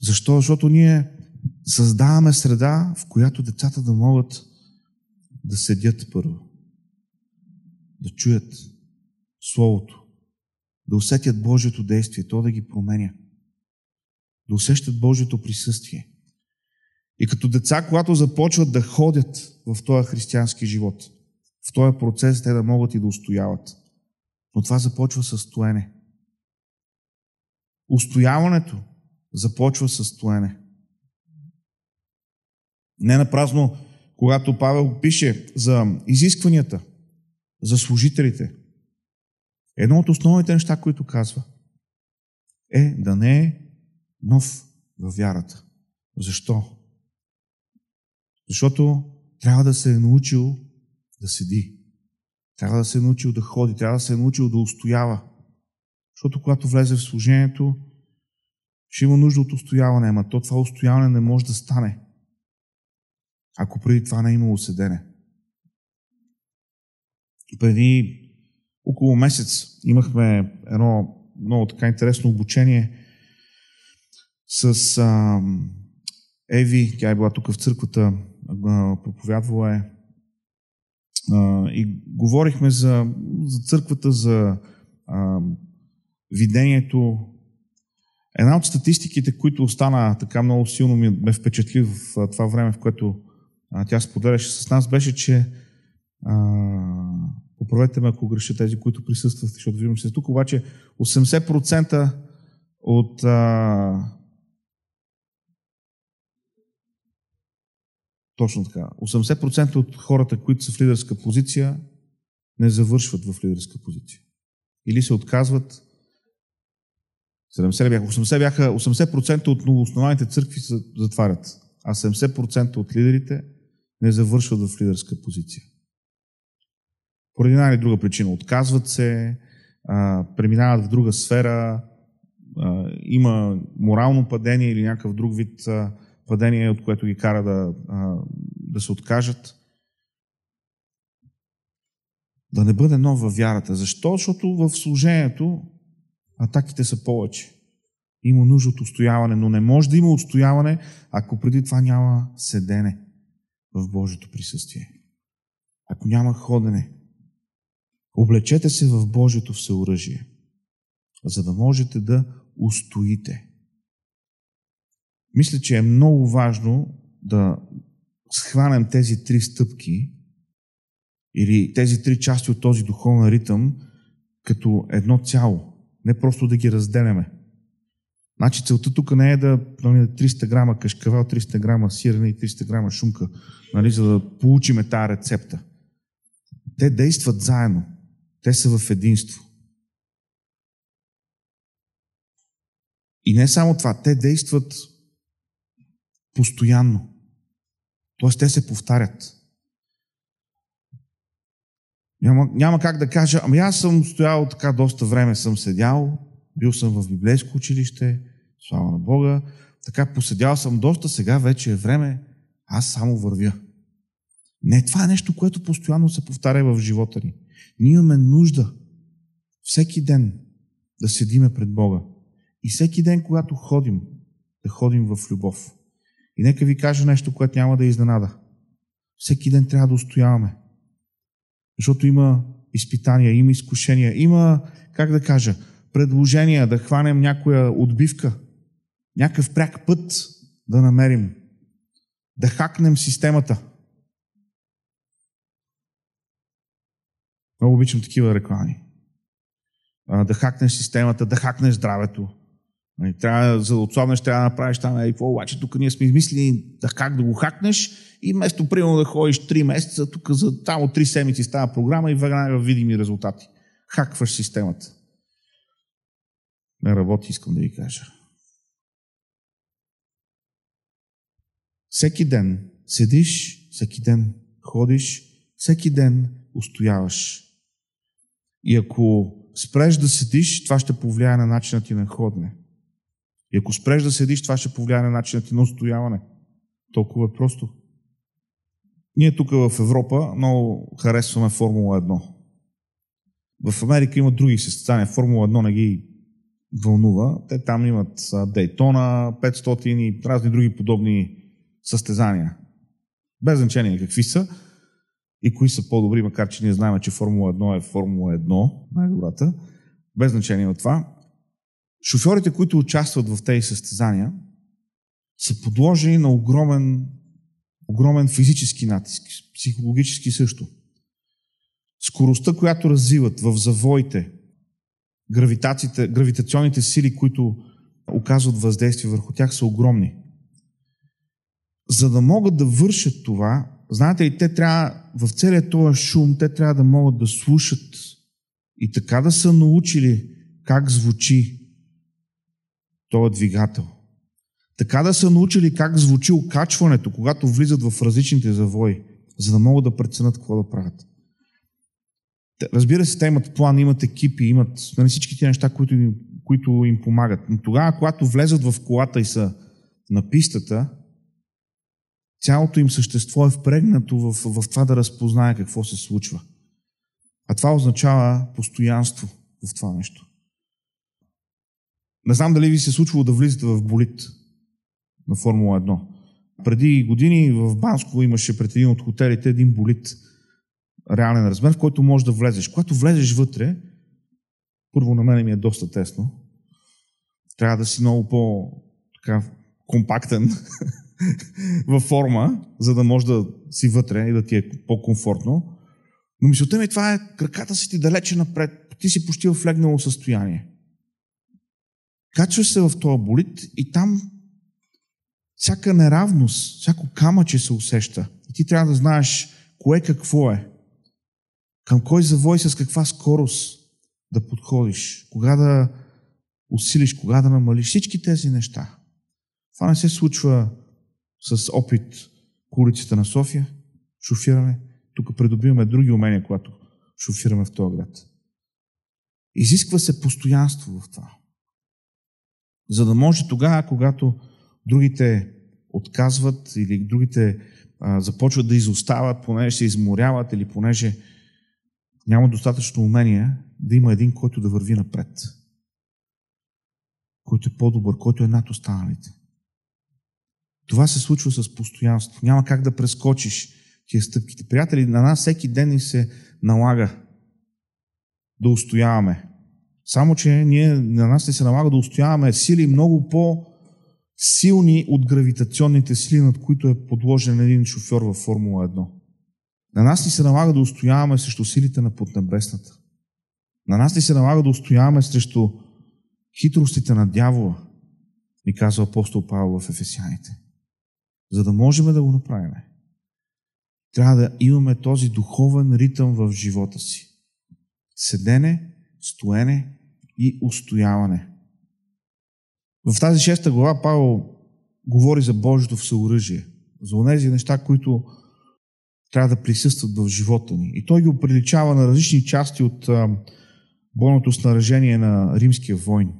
Защо? 0.00 0.36
Защото 0.36 0.68
ние 0.68 1.10
създаваме 1.64 2.32
среда, 2.32 2.94
в 2.96 3.06
която 3.08 3.42
децата 3.42 3.82
да 3.82 3.92
могат 3.92 4.42
да 5.44 5.56
седят 5.56 6.06
първо, 6.12 6.50
да 8.00 8.10
чуят 8.10 8.54
Словото, 9.40 10.06
да 10.88 10.96
усетят 10.96 11.42
Божието 11.42 11.82
действие, 11.84 12.28
то 12.28 12.42
да 12.42 12.50
ги 12.50 12.68
променя, 12.68 13.14
да 14.48 14.54
усещат 14.54 15.00
Божието 15.00 15.42
присъствие. 15.42 16.11
И 17.22 17.26
като 17.26 17.48
деца, 17.48 17.86
когато 17.88 18.14
започват 18.14 18.72
да 18.72 18.82
ходят 18.82 19.60
в 19.66 19.84
този 19.84 20.08
християнски 20.08 20.66
живот, 20.66 21.02
в 21.68 21.72
този 21.72 21.98
процес 21.98 22.42
те 22.42 22.52
да 22.52 22.62
могат 22.62 22.94
и 22.94 23.00
да 23.00 23.06
устояват. 23.06 23.76
Но 24.54 24.62
това 24.62 24.78
започва 24.78 25.22
с 25.22 25.38
стоене. 25.38 25.92
Устояването 27.88 28.82
започва 29.34 29.88
с 29.88 30.04
стоене. 30.04 30.56
Не 32.98 33.16
на 33.16 33.30
празно, 33.30 33.76
когато 34.16 34.58
Павел 34.58 35.00
пише 35.00 35.46
за 35.56 36.00
изискванията, 36.06 36.80
за 37.62 37.78
служителите, 37.78 38.54
едно 39.76 39.98
от 39.98 40.08
основните 40.08 40.52
неща, 40.52 40.80
които 40.80 41.04
казва, 41.04 41.42
е 42.70 42.94
да 42.98 43.16
не 43.16 43.40
е 43.40 43.60
нов 44.22 44.64
във 44.98 45.14
вярата. 45.14 45.64
Защо? 46.16 46.81
Защото 48.52 49.04
трябва 49.40 49.64
да 49.64 49.74
се 49.74 49.94
е 49.94 49.98
научил 49.98 50.58
да 51.20 51.28
седи. 51.28 51.78
Трябва 52.56 52.78
да 52.78 52.84
се 52.84 52.98
е 52.98 53.00
научил 53.00 53.32
да 53.32 53.40
ходи. 53.40 53.76
Трябва 53.76 53.96
да 53.96 54.00
се 54.00 54.12
е 54.12 54.16
научил 54.16 54.50
да 54.50 54.58
устоява. 54.58 55.22
Защото 56.16 56.42
когато 56.42 56.68
влезе 56.68 56.96
в 56.96 57.02
служението, 57.02 57.76
ще 58.88 59.04
има 59.04 59.16
нужда 59.16 59.40
от 59.40 59.52
устояване, 59.52 60.08
ама 60.08 60.28
то 60.28 60.40
това 60.40 60.60
устояване 60.60 61.08
не 61.08 61.20
може 61.20 61.44
да 61.44 61.54
стане, 61.54 61.98
ако 63.58 63.80
преди 63.80 64.04
това 64.04 64.22
не 64.22 64.30
е 64.30 64.34
имало 64.34 64.58
седене. 64.58 65.04
Преди 67.58 68.20
около 68.84 69.16
месец 69.16 69.78
имахме 69.84 70.52
едно 70.66 71.16
много 71.40 71.66
така 71.66 71.88
интересно 71.88 72.30
обучение 72.30 72.98
с 74.46 74.98
а, 74.98 75.40
Еви, 76.50 76.96
тя 76.98 77.10
е 77.10 77.14
била 77.14 77.30
тук 77.30 77.52
в 77.52 77.56
църквата, 77.56 78.12
проповядвала 79.04 79.74
е. 79.74 79.82
И 81.72 82.02
говорихме 82.06 82.70
за, 82.70 83.06
за 83.44 83.58
църквата, 83.58 84.12
за 84.12 84.56
а, 85.06 85.40
видението. 86.30 87.18
Една 88.38 88.56
от 88.56 88.64
статистиките, 88.64 89.38
които 89.38 89.62
остана 89.62 90.18
така 90.18 90.42
много 90.42 90.66
силно 90.66 90.96
ми 90.96 91.10
ме 91.10 91.32
впечатли 91.32 91.82
в 91.82 92.28
това 92.32 92.46
време, 92.46 92.72
в 92.72 92.78
което 92.78 93.14
а, 93.70 93.84
тя 93.84 94.00
споделяше 94.00 94.50
с 94.50 94.70
нас, 94.70 94.88
беше, 94.88 95.14
че 95.14 95.52
а, 96.26 96.34
поправете 97.58 98.00
ме, 98.00 98.08
ако 98.08 98.28
греша 98.28 98.56
тези, 98.56 98.80
които 98.80 99.04
присъстват, 99.04 99.50
защото 99.50 99.76
виждам 99.76 99.98
се 99.98 100.10
тук, 100.10 100.28
обаче 100.28 100.64
80% 101.00 102.12
от 102.80 103.24
а, 103.24 104.12
Точно 108.36 108.64
така. 108.64 108.88
80% 109.02 109.76
от 109.76 109.96
хората, 109.96 110.40
които 110.40 110.64
са 110.64 110.72
в 110.72 110.80
лидерска 110.80 111.14
позиция, 111.14 111.80
не 112.58 112.70
завършват 112.70 113.24
в 113.24 113.44
лидерска 113.44 113.78
позиция. 113.84 114.20
Или 114.86 115.02
се 115.02 115.14
отказват. 115.14 115.82
70 117.58 117.88
бяха. 117.88 118.06
80%, 118.06 118.38
бяха, 118.38 118.62
80% 118.62 119.48
от 119.48 119.66
новооснованите 119.66 120.26
църкви 120.26 120.60
се 120.60 120.74
затварят, 120.96 121.46
а 121.84 121.94
70% 121.94 122.76
от 122.76 122.96
лидерите 122.96 123.44
не 124.00 124.12
завършват 124.12 124.70
в 124.70 124.80
лидерска 124.80 125.20
позиция. 125.22 125.62
Поради 127.34 127.52
една 127.52 127.68
или 127.68 127.80
друга 127.80 127.96
причина. 127.96 128.30
Отказват 128.30 128.88
се, 128.88 129.36
преминават 130.36 130.84
в 130.84 130.88
друга 130.88 131.12
сфера, 131.12 131.84
има 133.02 133.60
морално 133.78 134.28
падение 134.28 134.70
или 134.70 134.82
някакъв 134.82 135.14
друг 135.14 135.36
вид 135.36 135.66
а, 135.66 135.92
падение, 136.26 136.70
от 136.70 136.84
което 136.84 137.06
ги 137.06 137.16
кара 137.16 137.42
да, 137.42 137.74
да 138.60 138.80
се 138.80 138.92
откажат. 138.92 139.54
Да 142.52 142.64
не 142.64 142.72
бъде 142.72 142.98
нова 142.98 143.30
вярата. 143.30 143.76
Защо? 143.76 144.12
Защото 144.12 144.56
в 144.56 144.70
служението 144.70 145.62
атаките 146.38 146.84
са 146.84 147.04
повече. 147.04 147.54
Има 148.22 148.44
нужда 148.44 148.68
от 148.68 148.80
устояване, 148.80 149.36
но 149.36 149.48
не 149.48 149.60
може 149.60 149.88
да 149.88 149.96
има 149.96 150.12
отстояване, 150.12 150.78
ако 151.10 151.40
преди 151.40 151.62
това 151.64 151.80
няма 151.80 152.30
седене 152.36 152.98
в 153.74 153.88
Божието 153.88 154.30
присъствие. 154.30 154.88
Ако 155.90 156.08
няма 156.08 156.34
ходене. 156.34 156.92
Облечете 158.14 158.70
се 158.70 158.88
в 158.88 159.06
Божието 159.06 159.52
всеоръжие, 159.52 160.26
за 161.24 161.44
да 161.44 161.52
можете 161.52 162.00
да 162.00 162.24
устоите. 162.56 163.51
Мисля, 165.34 165.58
че 165.58 165.76
е 165.76 165.82
много 165.82 166.28
важно 166.28 166.94
да 167.22 167.56
схванем 168.30 168.88
тези 168.90 169.24
три 169.24 169.40
стъпки 169.40 170.12
или 171.34 171.72
тези 171.74 172.02
три 172.02 172.20
части 172.20 172.50
от 172.50 172.60
този 172.60 172.82
духовен 172.82 173.28
ритъм 173.28 173.76
като 174.42 174.86
едно 174.90 175.18
цяло. 175.18 175.72
Не 176.04 176.18
просто 176.18 176.48
да 176.48 176.56
ги 176.56 176.72
разделяме. 176.72 177.30
Значи 178.38 178.64
целта 178.64 178.94
тук 178.94 179.16
не 179.16 179.32
е 179.32 179.36
да 179.36 179.60
нали, 179.82 180.06
300 180.06 180.48
грама 180.48 180.78
кашкавал, 180.78 181.24
300 181.24 181.60
грама 181.60 181.90
сирене 181.90 182.28
и 182.28 182.36
300 182.36 182.66
грама 182.66 182.90
шунка, 182.90 183.28
нали, 183.74 183.90
за 183.90 184.04
да 184.04 184.38
получиме 184.38 184.88
тази 184.88 185.12
рецепта. 185.12 185.62
Те 186.78 186.90
действат 186.90 187.40
заедно. 187.40 187.84
Те 188.42 188.52
са 188.54 188.78
в 188.78 188.90
единство. 188.90 189.42
И 193.24 193.34
не 193.34 193.48
само 193.48 193.76
това, 193.76 194.02
те 194.02 194.14
действат 194.14 194.74
постоянно. 196.34 197.08
Тоест, 198.18 198.38
те 198.38 198.48
се 198.48 198.66
повтарят. 198.66 199.34
Няма, 202.22 202.48
няма 202.52 202.78
как 202.78 202.98
да 202.98 203.10
кажа, 203.10 203.40
ами 203.44 203.58
аз 203.58 203.80
съм 203.80 204.04
стоял 204.04 204.48
така 204.48 204.72
доста 204.72 205.06
време, 205.06 205.34
съм 205.34 205.58
седял, 205.58 206.18
бил 206.56 206.72
съм 206.72 207.02
в 207.02 207.08
библейско 207.08 207.56
училище, 207.56 208.20
слава 208.68 208.90
на 208.90 208.98
Бога, 208.98 209.42
така 209.84 210.12
поседял 210.12 210.56
съм 210.56 210.80
доста, 210.80 211.08
сега 211.08 211.38
вече 211.38 211.72
е 211.72 211.76
време, 211.76 212.22
аз 212.66 212.92
само 212.92 213.16
вървя. 213.16 213.52
Не, 214.62 214.84
това 214.84 215.04
е 215.04 215.06
нещо, 215.06 215.36
което 215.36 215.62
постоянно 215.62 216.08
се 216.08 216.24
повтаря 216.24 216.64
в 216.64 216.80
живота 216.80 217.20
ни. 217.24 217.34
Ние 217.80 217.92
имаме 217.92 218.16
нужда 218.16 218.74
всеки 219.62 220.04
ден 220.04 220.40
да 221.00 221.08
седиме 221.08 221.54
пред 221.54 221.74
Бога 221.74 222.00
И 222.62 222.70
всеки 222.70 223.02
ден, 223.02 223.22
когато 223.22 223.54
ходим, 223.54 224.00
да 224.64 224.70
ходим 224.70 225.06
в 225.06 225.30
любов. 225.30 225.74
И 226.42 226.44
нека 226.44 226.64
ви 226.64 226.76
кажа 226.76 227.06
нещо, 227.06 227.34
което 227.34 227.58
няма 227.58 227.76
да 227.76 227.84
е 227.84 227.88
изненада. 227.88 228.38
Всеки 229.16 229.50
ден 229.50 229.68
трябва 229.68 229.88
да 229.88 229.94
устояваме. 229.94 230.56
Защото 231.78 232.06
има 232.06 232.44
изпитания, 232.72 233.32
има 233.32 233.50
изкушения, 233.50 234.22
има, 234.22 234.70
как 234.92 235.10
да 235.10 235.20
кажа, 235.20 235.56
предложения 235.92 236.66
да 236.66 236.78
хванем 236.78 237.20
някоя 237.20 237.70
отбивка, 237.70 238.38
някакъв 239.16 239.54
пряк 239.54 239.86
път 239.86 240.12
да 240.68 240.82
намерим, 240.82 241.34
да 242.36 242.48
хакнем 242.48 242.96
системата. 242.96 243.62
Много 247.60 247.74
обичам 247.74 248.00
такива 248.00 248.34
реклами. 248.34 248.82
Да 250.08 250.34
хакнеш 250.34 250.72
системата, 250.72 251.26
да 251.26 251.36
хакнеш 251.36 251.74
здравето. 251.74 252.41
Нали, 252.98 253.18
трябва, 253.18 253.60
за 253.60 253.74
да 253.74 253.80
отслабнеш, 253.80 254.20
трябва 254.20 254.40
да 254.40 254.48
направиш 254.50 254.78
там, 254.78 255.00
и 255.00 255.12
какво, 255.12 255.30
обаче 255.30 255.60
тук 255.60 255.74
ние 255.74 255.90
сме 255.90 256.06
измислили 256.06 256.64
да 256.80 256.88
как 256.88 257.16
да 257.16 257.22
го 257.22 257.32
хакнеш 257.32 257.90
и 258.22 258.32
вместо 258.32 258.68
примерно 258.68 258.96
да 258.96 259.04
ходиш 259.04 259.38
3 259.38 259.62
месеца, 259.62 260.10
тук 260.10 260.30
за 260.30 260.64
там 260.64 260.82
от 260.82 260.96
3 260.96 261.04
седмици 261.04 261.44
става 261.44 261.72
програма 261.72 262.10
и 262.10 262.14
веднага 262.14 262.58
видими 262.58 262.98
резултати. 262.98 263.46
Хакваш 263.88 264.32
системата. 264.32 264.86
Не 266.82 266.96
работи, 266.96 267.26
искам 267.30 267.54
да 267.54 267.60
ви 267.60 267.74
кажа. 267.74 268.02
Всеки 271.88 272.24
ден 272.24 272.70
седиш, 272.86 273.60
всеки 273.70 274.00
ден 274.00 274.34
ходиш, 274.62 275.22
всеки 275.56 275.90
ден 275.90 276.34
устояваш. 276.54 277.44
И 278.64 278.76
ако 278.76 279.34
спреш 279.54 279.96
да 279.96 280.08
седиш, 280.08 280.64
това 280.64 280.78
ще 280.78 281.00
повлияе 281.00 281.36
на 281.36 281.46
начина 281.46 281.82
ти 281.82 281.94
на 281.94 282.06
ходене. 282.06 282.56
И 283.52 283.58
ако 283.58 283.72
спреш 283.72 284.02
да 284.02 284.10
седиш, 284.12 284.42
това 284.42 284.56
ще 284.56 284.74
повлияе 284.74 285.02
на 285.02 285.10
начина 285.10 285.42
ти 285.42 285.54
на 285.54 285.62
устояване. 285.62 286.20
Толкова 286.92 287.26
е 287.26 287.36
просто. 287.36 287.68
Ние 289.16 289.36
тук 289.36 289.50
в 289.50 289.72
Европа 289.80 290.34
много 290.36 290.88
харесваме 291.02 291.48
Формула 291.48 292.02
1. 292.02 292.22
В 293.72 293.82
Америка 293.82 294.18
има 294.18 294.30
други 294.30 294.58
състезания. 294.58 295.06
Формула 295.06 295.48
1 295.48 295.62
не 295.62 295.72
ги 295.72 296.08
вълнува. 296.84 297.38
Те 297.48 297.64
там 297.64 297.86
имат 297.86 298.18
Дейтона, 298.46 299.32
500 299.42 299.86
и 299.86 300.20
разни 300.24 300.50
други 300.50 300.76
подобни 300.76 301.36
състезания. 301.82 302.56
Без 303.42 303.58
значение 303.58 303.98
какви 303.98 304.22
са 304.22 304.48
и 305.42 305.54
кои 305.54 305.68
са 305.68 305.88
по-добри, 305.88 306.22
макар 306.22 306.48
че 306.48 306.64
ние 306.64 306.72
знаем, 306.72 307.00
че 307.00 307.10
Формула 307.10 307.54
1 307.54 307.76
е 307.76 307.80
Формула 307.80 308.38
1, 308.38 308.72
най-добрата. 308.92 309.54
Без 310.16 310.32
значение 310.32 310.66
от 310.66 310.78
това. 310.78 311.14
Шофьорите, 312.02 312.50
които 312.50 312.78
участват 312.78 313.28
в 313.28 313.42
тези 313.44 313.66
състезания, 313.66 314.32
са 315.38 315.60
подложени 315.60 316.18
на 316.18 316.32
огромен, 316.32 317.06
огромен 317.88 318.28
физически 318.28 318.86
натиск, 318.86 319.22
психологически 319.54 320.30
също. 320.30 320.66
Скоростта, 322.00 322.52
която 322.52 322.90
развиват 322.90 323.40
в 323.40 323.56
завоите, 323.56 324.30
гравитационните 326.10 326.82
сили, 326.82 327.14
които 327.14 327.56
оказват 328.12 328.60
въздействие 328.60 329.10
върху 329.10 329.32
тях, 329.32 329.54
са 329.54 329.66
огромни. 329.66 330.14
За 331.90 332.10
да 332.10 332.20
могат 332.20 332.56
да 332.56 332.64
вършат 332.64 333.24
това, 333.24 333.70
знаете 333.90 334.24
ли, 334.24 334.38
те 334.38 334.54
трябва, 334.54 335.02
в 335.14 335.30
целият 335.30 335.70
този 335.70 336.02
шум, 336.02 336.36
те 336.38 336.54
трябва 336.54 336.74
да 336.74 336.84
могат 336.84 337.18
да 337.18 337.26
слушат 337.26 337.94
и 338.78 338.92
така 338.92 339.20
да 339.20 339.32
са 339.32 339.52
научили 339.52 340.28
как 340.64 340.90
звучи 340.90 341.61
този 343.12 343.38
двигател. 343.38 343.86
Така 344.76 345.02
да 345.02 345.14
са 345.14 345.30
научили 345.30 345.74
как 345.74 345.98
звучи 345.98 346.32
окачването, 346.32 347.12
когато 347.12 347.48
влизат 347.48 347.82
в 347.82 348.02
различните 348.02 348.52
завои, 348.52 349.02
за 349.38 349.52
да 349.52 349.58
могат 349.58 349.84
да 349.84 349.96
преценят 349.96 350.38
какво 350.38 350.62
да 350.62 350.70
правят. 350.70 351.06
Разбира 352.74 353.06
се, 353.06 353.18
те 353.18 353.26
имат 353.26 353.54
план, 353.54 353.78
имат 353.78 354.02
екипи, 354.02 354.44
имат 354.44 354.78
нали, 354.98 355.08
всички 355.08 355.38
тези 355.38 355.46
неща, 355.46 355.68
които 355.68 355.94
им, 355.94 356.14
които 356.44 356.70
им 356.70 357.00
помагат. 357.00 357.40
Но 357.48 357.58
тогава, 357.62 357.98
когато 357.98 358.26
влезат 358.26 358.64
в 358.64 358.84
колата 358.84 359.20
и 359.20 359.24
са 359.24 359.54
на 360.10 360.30
пистата, 360.30 360.88
цялото 362.40 362.80
им 362.80 362.90
същество 362.90 363.46
е 363.46 363.50
впрегнато 363.50 364.18
в, 364.18 364.32
в 364.32 364.68
това 364.70 364.84
да 364.84 364.96
разпознае 364.96 365.54
какво 365.54 365.84
се 365.84 365.96
случва. 365.96 366.40
А 367.48 367.54
това 367.54 367.74
означава 367.74 368.46
постоянство 368.56 369.28
в 369.68 369.74
това 369.74 369.92
нещо. 369.92 370.31
Не 372.26 372.34
знам 372.34 372.54
дали 372.54 372.70
ви 372.70 372.78
се 372.78 372.90
е 372.90 372.92
случвало 372.92 373.24
да 373.24 373.32
влизате 373.32 373.66
в 373.66 373.82
болит 373.82 374.22
на 375.28 375.36
Формула 375.36 375.80
1. 375.80 376.00
Преди 376.64 377.04
години 377.04 377.52
в 377.52 377.76
Банско 377.76 378.22
имаше 378.22 378.58
пред 378.58 378.70
един 378.70 378.88
от 378.88 379.02
хотелите 379.02 379.48
един 379.48 379.74
болит 379.74 380.06
реален 381.10 381.48
размер, 381.48 381.72
в 381.72 381.78
който 381.78 382.02
можеш 382.02 382.24
да 382.24 382.32
влезеш. 382.32 382.68
Когато 382.68 382.94
влезеш 382.94 383.32
вътре, 383.32 383.76
първо 384.92 385.14
на 385.14 385.24
мен 385.24 385.44
ми 385.44 385.52
е 385.52 385.56
доста 385.56 385.90
тесно. 385.90 386.30
Трябва 387.56 387.76
да 387.76 387.86
си 387.86 388.00
много 388.00 388.28
по-компактен 388.28 390.50
във 391.86 392.02
форма, 392.02 392.64
за 392.80 392.94
да 392.94 393.04
може 393.04 393.26
да 393.26 393.46
си 393.70 393.88
вътре 393.88 394.28
и 394.28 394.32
да 394.32 394.46
ти 394.46 394.56
е 394.56 394.70
по-комфортно. 394.86 395.78
Но 396.40 396.48
мисълта 396.48 396.78
ми 396.78 396.88
това 396.88 397.14
е, 397.14 397.18
краката 397.36 397.74
си 397.74 397.90
ти 397.90 397.98
далече 397.98 398.36
напред, 398.36 398.70
ти 398.98 399.08
си 399.08 399.26
почти 399.26 399.48
в 399.48 399.66
легнало 399.66 399.98
състояние. 399.98 400.68
Качваш 402.32 402.72
се 402.72 402.80
в 402.80 402.92
този 403.00 403.22
болит 403.24 403.60
и 403.76 403.92
там 403.92 404.30
всяка 405.56 405.94
неравност, 405.94 406.80
всяко 406.80 407.08
камъче 407.14 407.58
се 407.58 407.72
усеща. 407.72 408.28
И 408.50 408.52
ти 408.52 408.66
трябва 408.66 408.92
да 408.92 408.96
знаеш 408.96 409.48
кое 409.78 410.00
какво 410.00 410.50
е. 410.50 410.68
Към 411.84 412.00
кой 412.00 412.22
завой 412.22 412.58
с 412.58 412.74
каква 412.74 413.04
скорост 413.04 413.80
да 414.32 414.46
подходиш. 414.46 415.26
Кога 415.30 415.56
да 415.56 415.88
усилиш, 416.70 417.14
кога 417.14 417.42
да 417.42 417.50
намалиш. 417.50 417.88
Всички 417.88 418.22
тези 418.22 418.50
неща. 418.50 418.98
Това 419.74 419.88
не 419.88 419.96
се 419.96 420.08
случва 420.08 420.70
с 421.40 421.72
опит 421.72 422.14
в 422.74 422.78
улиците 422.78 423.16
на 423.16 423.24
София, 423.24 423.66
шофиране. 424.20 424.80
Тук 425.14 425.36
придобиваме 425.36 425.86
други 425.86 426.10
умения, 426.10 426.42
когато 426.42 426.72
шофираме 427.18 427.64
в 427.64 427.72
този 427.72 427.96
град. 427.96 428.16
Изисква 429.54 429.98
се 429.98 430.20
постоянство 430.20 431.00
в 431.00 431.10
това. 431.10 431.41
За 432.90 433.04
да 433.04 433.14
може 433.14 433.48
тогава, 433.48 433.86
когато 433.86 434.38
другите 434.86 435.52
отказват 435.88 436.76
или 436.76 437.04
другите 437.04 437.58
а, 438.00 438.20
започват 438.20 438.68
да 438.68 438.76
изостават, 438.76 439.44
понеже 439.44 439.76
се 439.76 439.84
изморяват 439.84 440.52
или 440.52 440.68
понеже 440.68 441.16
няма 442.26 442.48
достатъчно 442.48 443.02
умение, 443.02 443.56
да 443.80 443.96
има 443.96 444.12
един, 444.12 444.34
който 444.34 444.60
да 444.60 444.68
върви 444.68 444.94
напред. 444.94 445.28
Който 447.44 447.68
е 447.68 447.76
по-добър, 447.76 448.18
който 448.18 448.44
е 448.44 448.48
над 448.48 448.70
останалите. 448.70 449.30
Това 450.86 451.06
се 451.06 451.18
случва 451.18 451.50
с 451.50 451.74
постоянство. 451.74 452.40
Няма 452.42 452.64
как 452.64 452.82
да 452.82 452.96
прескочиш 452.96 453.68
тия 454.06 454.22
стъпките. 454.22 454.68
Приятели, 454.68 455.06
на 455.06 455.22
нас 455.22 455.40
всеки 455.40 455.68
ден 455.68 455.88
ни 455.88 456.00
се 456.00 456.30
налага 456.62 457.22
да 458.60 458.68
устояваме. 458.68 459.51
Само, 460.04 460.34
че 460.34 460.50
ние, 460.50 460.94
на 460.94 461.28
нас 461.28 461.46
не 461.46 461.52
се 461.52 461.64
налага 461.64 461.90
да 461.90 461.96
устояваме 461.96 462.52
сили 462.52 462.86
много 462.86 463.28
по-силни 463.28 465.04
от 465.08 465.26
гравитационните 465.26 466.14
сили, 466.14 466.40
над 466.40 466.58
които 466.58 466.88
е 466.88 467.06
подложен 467.06 467.60
един 467.60 467.84
шофьор 467.84 468.22
във 468.22 468.36
Формула 468.36 468.88
1. 468.88 469.08
На 469.94 470.02
нас 470.02 470.24
ни 470.24 470.30
се 470.30 470.42
налага 470.42 470.72
да 470.72 470.80
устояваме 470.80 471.38
срещу 471.38 471.64
силите 471.64 472.00
на 472.00 472.14
поднебесната. 472.14 472.90
На 473.88 473.96
нас 473.98 474.16
ни 474.16 474.22
се 474.22 474.34
налага 474.34 474.62
да 474.62 474.68
устояваме 474.68 475.22
срещу 475.22 475.68
хитростите 476.60 477.14
на 477.14 477.26
дявола, 477.26 477.86
ни 478.66 478.74
казва 478.74 479.04
апостол 479.04 479.46
Павел 479.46 479.80
в 479.80 479.90
Ефесяните. 479.90 480.50
За 481.52 481.64
да 481.64 481.72
можем 481.72 482.12
да 482.12 482.22
го 482.22 482.32
направим, 482.32 482.70
трябва 484.14 484.36
да 484.36 484.56
имаме 484.60 484.94
този 484.94 485.28
духовен 485.28 485.94
ритъм 485.94 486.34
в 486.34 486.52
живота 486.52 486.98
си. 486.98 487.28
Седене, 488.16 488.91
стоене 489.22 489.92
и 490.38 490.58
устояване. 490.62 491.48
В 493.06 493.20
тази 493.20 493.40
шеста 493.40 493.70
глава 493.70 494.02
Павел 494.02 494.46
говори 495.06 495.42
за 495.42 495.54
Божието 495.54 495.96
всеоръжие, 495.96 496.66
за 497.02 497.24
тези 497.26 497.48
неща, 497.48 497.78
които 497.78 498.24
трябва 499.32 499.56
да 499.56 499.62
присъстват 499.62 500.16
в 500.16 500.28
живота 500.28 500.74
ни. 500.74 500.90
И 500.94 501.06
той 501.06 501.22
ги 501.22 501.28
оприличава 501.28 501.94
на 501.94 502.08
различни 502.08 502.44
части 502.44 502.82
от 502.82 503.08
бойното 504.16 504.52
снаражение 504.52 505.18
на 505.18 505.60
римския 505.60 505.96
войн. 505.96 506.32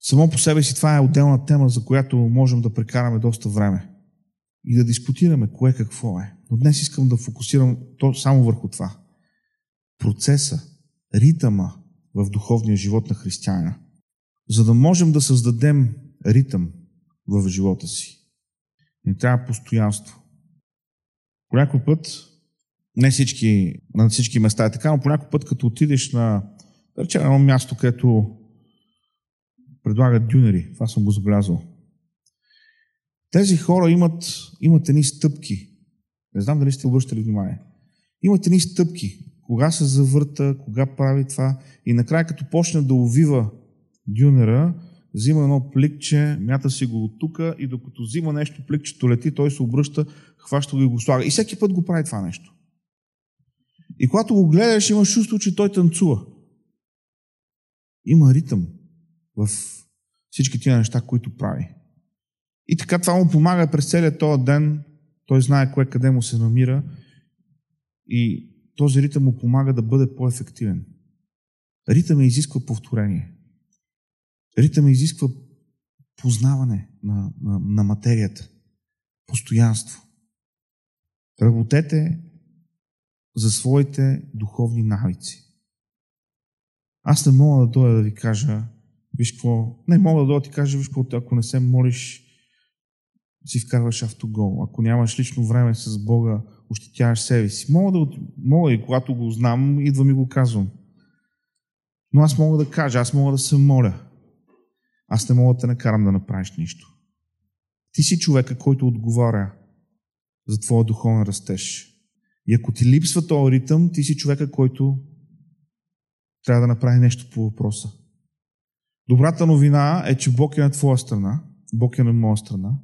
Само 0.00 0.30
по 0.30 0.38
себе 0.38 0.62
си 0.62 0.74
това 0.74 0.96
е 0.96 1.00
отделна 1.00 1.44
тема, 1.44 1.68
за 1.68 1.84
която 1.84 2.16
можем 2.16 2.60
да 2.60 2.74
прекараме 2.74 3.18
доста 3.18 3.48
време 3.48 3.90
и 4.64 4.76
да 4.76 4.84
дискутираме 4.84 5.52
кое 5.52 5.72
какво 5.72 6.20
е. 6.20 6.34
Но 6.50 6.56
днес 6.56 6.82
искам 6.82 7.08
да 7.08 7.16
фокусирам 7.16 7.76
то 7.98 8.14
само 8.14 8.44
върху 8.44 8.68
това. 8.68 8.96
Процеса, 9.98 10.62
ритъма 11.14 11.72
в 12.14 12.30
духовния 12.30 12.76
живот 12.76 13.10
на 13.10 13.14
християна. 13.14 13.78
за 14.50 14.64
да 14.64 14.74
можем 14.74 15.12
да 15.12 15.20
създадем 15.20 15.94
ритъм 16.26 16.72
в 17.28 17.48
живота 17.48 17.86
си, 17.86 18.18
ни 19.04 19.16
трябва 19.16 19.46
постоянство. 19.46 20.22
По 21.48 21.56
някой 21.56 21.84
път, 21.84 22.28
не 22.96 23.10
всички, 23.10 23.74
на 23.94 24.08
всички 24.08 24.38
места 24.38 24.64
е 24.64 24.72
така, 24.72 24.92
но 24.92 25.00
по 25.00 25.08
някой 25.08 25.30
път, 25.30 25.44
като 25.44 25.66
отидеш 25.66 26.12
на, 26.12 26.50
да 26.96 27.04
речем, 27.04 27.22
едно 27.22 27.38
място, 27.38 27.76
където 27.76 28.36
предлагат 29.82 30.28
дюнери, 30.28 30.72
това 30.74 30.86
съм 30.86 31.04
го 31.04 31.10
забелязал. 31.10 31.62
Тези 33.30 33.56
хора 33.56 33.90
имат, 33.90 34.24
имат 34.60 34.88
едни 34.88 35.04
стъпки. 35.04 35.70
Не 36.34 36.40
знам 36.40 36.58
дали 36.58 36.72
сте 36.72 36.86
обръщали 36.86 37.22
внимание. 37.22 37.60
Имат 38.22 38.46
едни 38.46 38.60
стъпки. 38.60 39.27
Кога 39.48 39.70
се 39.70 39.84
завърта, 39.84 40.56
кога 40.64 40.86
прави 40.86 41.24
това. 41.24 41.58
И 41.86 41.92
накрая, 41.92 42.26
като 42.26 42.44
почне 42.50 42.82
да 42.82 42.94
увива 42.94 43.50
дюнера, 44.06 44.74
взима 45.14 45.42
едно 45.42 45.70
пликче, 45.70 46.38
мята 46.40 46.70
си 46.70 46.86
го 46.86 47.04
от 47.04 47.18
тука 47.18 47.54
и 47.58 47.66
докато 47.66 48.02
взима 48.02 48.32
нещо, 48.32 48.66
пликчето 48.66 49.10
лети, 49.10 49.34
той 49.34 49.50
се 49.50 49.62
обръща, 49.62 50.06
хваща 50.38 50.76
го 50.76 50.82
и 50.82 50.86
го 50.86 51.00
слага. 51.00 51.26
И 51.26 51.30
всеки 51.30 51.58
път 51.58 51.72
го 51.72 51.84
прави 51.84 52.04
това 52.04 52.20
нещо. 52.20 52.54
И 53.98 54.08
когато 54.08 54.34
го 54.34 54.48
гледаш, 54.48 54.90
имаш 54.90 55.14
чувство, 55.14 55.38
че 55.38 55.56
той 55.56 55.72
танцува. 55.72 56.26
Има 58.04 58.34
ритъм 58.34 58.66
в 59.36 59.48
всички 60.30 60.60
тия 60.60 60.78
неща, 60.78 61.00
които 61.00 61.36
прави. 61.36 61.68
И 62.66 62.76
така 62.76 62.98
това 62.98 63.14
му 63.14 63.30
помага 63.30 63.70
през 63.70 63.90
целият 63.90 64.18
този 64.18 64.42
ден. 64.42 64.84
Той 65.26 65.42
знае 65.42 65.72
кое 65.72 65.86
къде 65.86 66.10
му 66.10 66.22
се 66.22 66.38
намира. 66.38 66.82
И 68.06 68.50
този 68.78 69.02
ритъм 69.02 69.24
му 69.24 69.36
помага 69.36 69.72
да 69.72 69.82
бъде 69.82 70.14
по-ефективен. 70.16 70.86
Ритъм 71.88 72.20
изисква 72.20 72.66
повторение. 72.66 73.34
Ритъм 74.58 74.88
изисква 74.88 75.28
познаване 76.16 76.90
на, 77.02 77.32
на, 77.40 77.58
на 77.58 77.84
материята. 77.84 78.48
Постоянство. 79.26 80.02
Работете 81.42 82.20
за 83.36 83.50
своите 83.50 84.22
духовни 84.34 84.82
навици. 84.82 85.44
Аз 87.02 87.26
не 87.26 87.32
мога 87.32 87.66
да 87.66 87.70
дойда 87.70 87.96
да 87.96 88.02
ви 88.02 88.14
кажа, 88.14 88.64
виж 89.18 89.32
какво, 89.32 89.84
не 89.88 89.98
мога 89.98 90.20
да 90.20 90.26
дойда 90.26 90.40
да 90.40 90.50
ти 90.50 90.50
кажа, 90.50 90.78
виж 90.78 90.88
какво, 90.88 91.06
ако 91.12 91.34
не 91.34 91.42
се 91.42 91.60
молиш, 91.60 92.22
си 93.46 93.60
вкарваш 93.60 94.02
автогол. 94.02 94.62
Ако 94.62 94.82
нямаш 94.82 95.18
лично 95.18 95.46
време 95.46 95.74
с 95.74 96.04
Бога, 96.04 96.42
ощетяваш 96.70 97.20
себе 97.20 97.48
си. 97.48 97.72
Мога, 97.72 97.98
да, 97.98 98.16
мога 98.44 98.72
и 98.72 98.82
когато 98.82 99.14
го 99.14 99.30
знам, 99.30 99.80
идва 99.80 100.04
ми 100.04 100.12
го 100.12 100.28
казвам. 100.28 100.70
Но 102.12 102.20
аз 102.20 102.38
мога 102.38 102.64
да 102.64 102.70
кажа, 102.70 102.98
аз 102.98 103.14
мога 103.14 103.32
да 103.32 103.38
се 103.38 103.56
моля. 103.56 104.00
Аз 105.08 105.28
не 105.28 105.34
мога 105.34 105.54
да 105.54 105.60
те 105.60 105.66
накарам 105.66 106.04
да 106.04 106.12
направиш 106.12 106.56
нищо. 106.58 106.86
Ти 107.92 108.02
си 108.02 108.18
човека, 108.18 108.58
който 108.58 108.86
отговаря 108.86 109.52
за 110.48 110.60
твоя 110.60 110.84
духовен 110.84 111.22
растеж. 111.22 111.94
И 112.46 112.54
ако 112.54 112.72
ти 112.72 112.86
липсва 112.86 113.26
този 113.26 113.52
ритъм, 113.52 113.90
ти 113.92 114.02
си 114.02 114.16
човека, 114.16 114.50
който 114.50 114.98
трябва 116.44 116.60
да 116.60 116.66
направи 116.66 116.98
нещо 116.98 117.30
по 117.34 117.44
въпроса. 117.44 117.88
Добрата 119.08 119.46
новина 119.46 120.04
е, 120.06 120.16
че 120.16 120.32
Бог 120.32 120.56
е 120.56 120.60
на 120.60 120.70
твоя 120.70 120.98
страна, 120.98 121.42
Бог 121.74 121.98
е 121.98 122.04
на 122.04 122.12
моя 122.12 122.36
страна. 122.36 122.78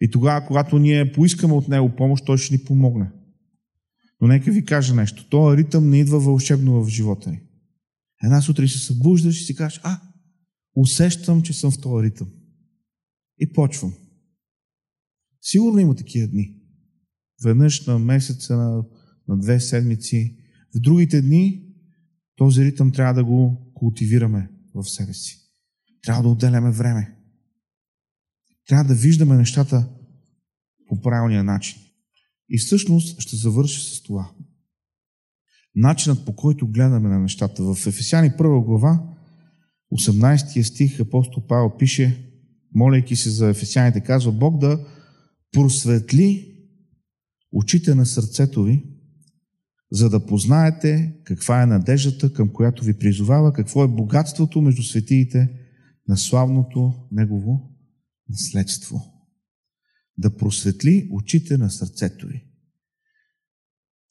И 0.00 0.10
тогава, 0.10 0.46
когато 0.46 0.78
ние 0.78 1.12
поискаме 1.12 1.54
от 1.54 1.68
Него 1.68 1.96
помощ, 1.96 2.24
Той 2.24 2.38
ще 2.38 2.54
ни 2.54 2.64
помогне. 2.64 3.10
Но 4.20 4.28
нека 4.28 4.52
ви 4.52 4.64
кажа 4.64 4.94
нещо. 4.94 5.28
Този 5.28 5.56
ритъм 5.56 5.90
не 5.90 6.00
идва 6.00 6.20
вълшебно 6.20 6.84
в 6.84 6.88
живота 6.88 7.30
ни. 7.30 7.40
Една 8.24 8.42
сутрин 8.42 8.68
се 8.68 8.78
събуждаш 8.78 9.40
и 9.40 9.44
си 9.44 9.54
кажеш, 9.54 9.80
а, 9.84 10.00
усещам, 10.76 11.42
че 11.42 11.52
съм 11.52 11.70
в 11.70 11.80
този 11.80 12.06
ритъм. 12.06 12.28
И 13.38 13.52
почвам. 13.52 13.94
Сигурно 15.42 15.78
има 15.78 15.94
такива 15.94 16.28
дни. 16.28 16.54
Веднъж 17.44 17.86
на 17.86 17.98
месеца, 17.98 18.56
на, 18.56 18.84
на 19.28 19.38
две 19.38 19.60
седмици. 19.60 20.36
В 20.76 20.80
другите 20.80 21.22
дни 21.22 21.62
този 22.36 22.64
ритъм 22.64 22.92
трябва 22.92 23.14
да 23.14 23.24
го 23.24 23.72
култивираме 23.74 24.50
в 24.74 24.84
себе 24.84 25.14
си. 25.14 25.38
Трябва 26.02 26.22
да 26.22 26.28
отделяме 26.28 26.70
време. 26.70 27.15
Трябва 28.66 28.84
да 28.84 28.94
виждаме 28.94 29.36
нещата 29.36 29.88
по 30.88 31.00
правилния 31.00 31.44
начин. 31.44 31.78
И 32.48 32.58
всъщност 32.58 33.20
ще 33.20 33.36
завърша 33.36 33.80
с 33.80 34.02
това. 34.02 34.30
Начинът 35.74 36.24
по 36.24 36.36
който 36.36 36.68
гледаме 36.68 37.08
на 37.08 37.18
нещата. 37.18 37.74
В 37.74 37.86
Ефесяни 37.86 38.30
1 38.30 38.64
глава 38.64 39.02
18 39.92 40.62
стих 40.62 41.00
апостол 41.00 41.46
Павел 41.46 41.76
пише, 41.78 42.30
молейки 42.74 43.16
се 43.16 43.30
за 43.30 43.48
ефесяните, 43.48 44.00
казва 44.00 44.32
Бог 44.32 44.58
да 44.58 44.86
просветли 45.52 46.56
очите 47.52 47.94
на 47.94 48.06
сърцето 48.06 48.62
ви, 48.62 48.84
за 49.92 50.10
да 50.10 50.26
познаете 50.26 51.14
каква 51.24 51.62
е 51.62 51.66
надеждата, 51.66 52.32
към 52.32 52.52
която 52.52 52.84
ви 52.84 52.98
призовава, 52.98 53.52
какво 53.52 53.84
е 53.84 53.88
богатството 53.88 54.62
между 54.62 54.82
светиите 54.82 55.48
на 56.08 56.16
славното 56.16 56.94
Негово 57.12 57.75
наследство. 58.28 59.12
Да 60.18 60.36
просветли 60.36 61.08
очите 61.10 61.58
на 61.58 61.70
сърцето 61.70 62.26
ви. 62.26 62.44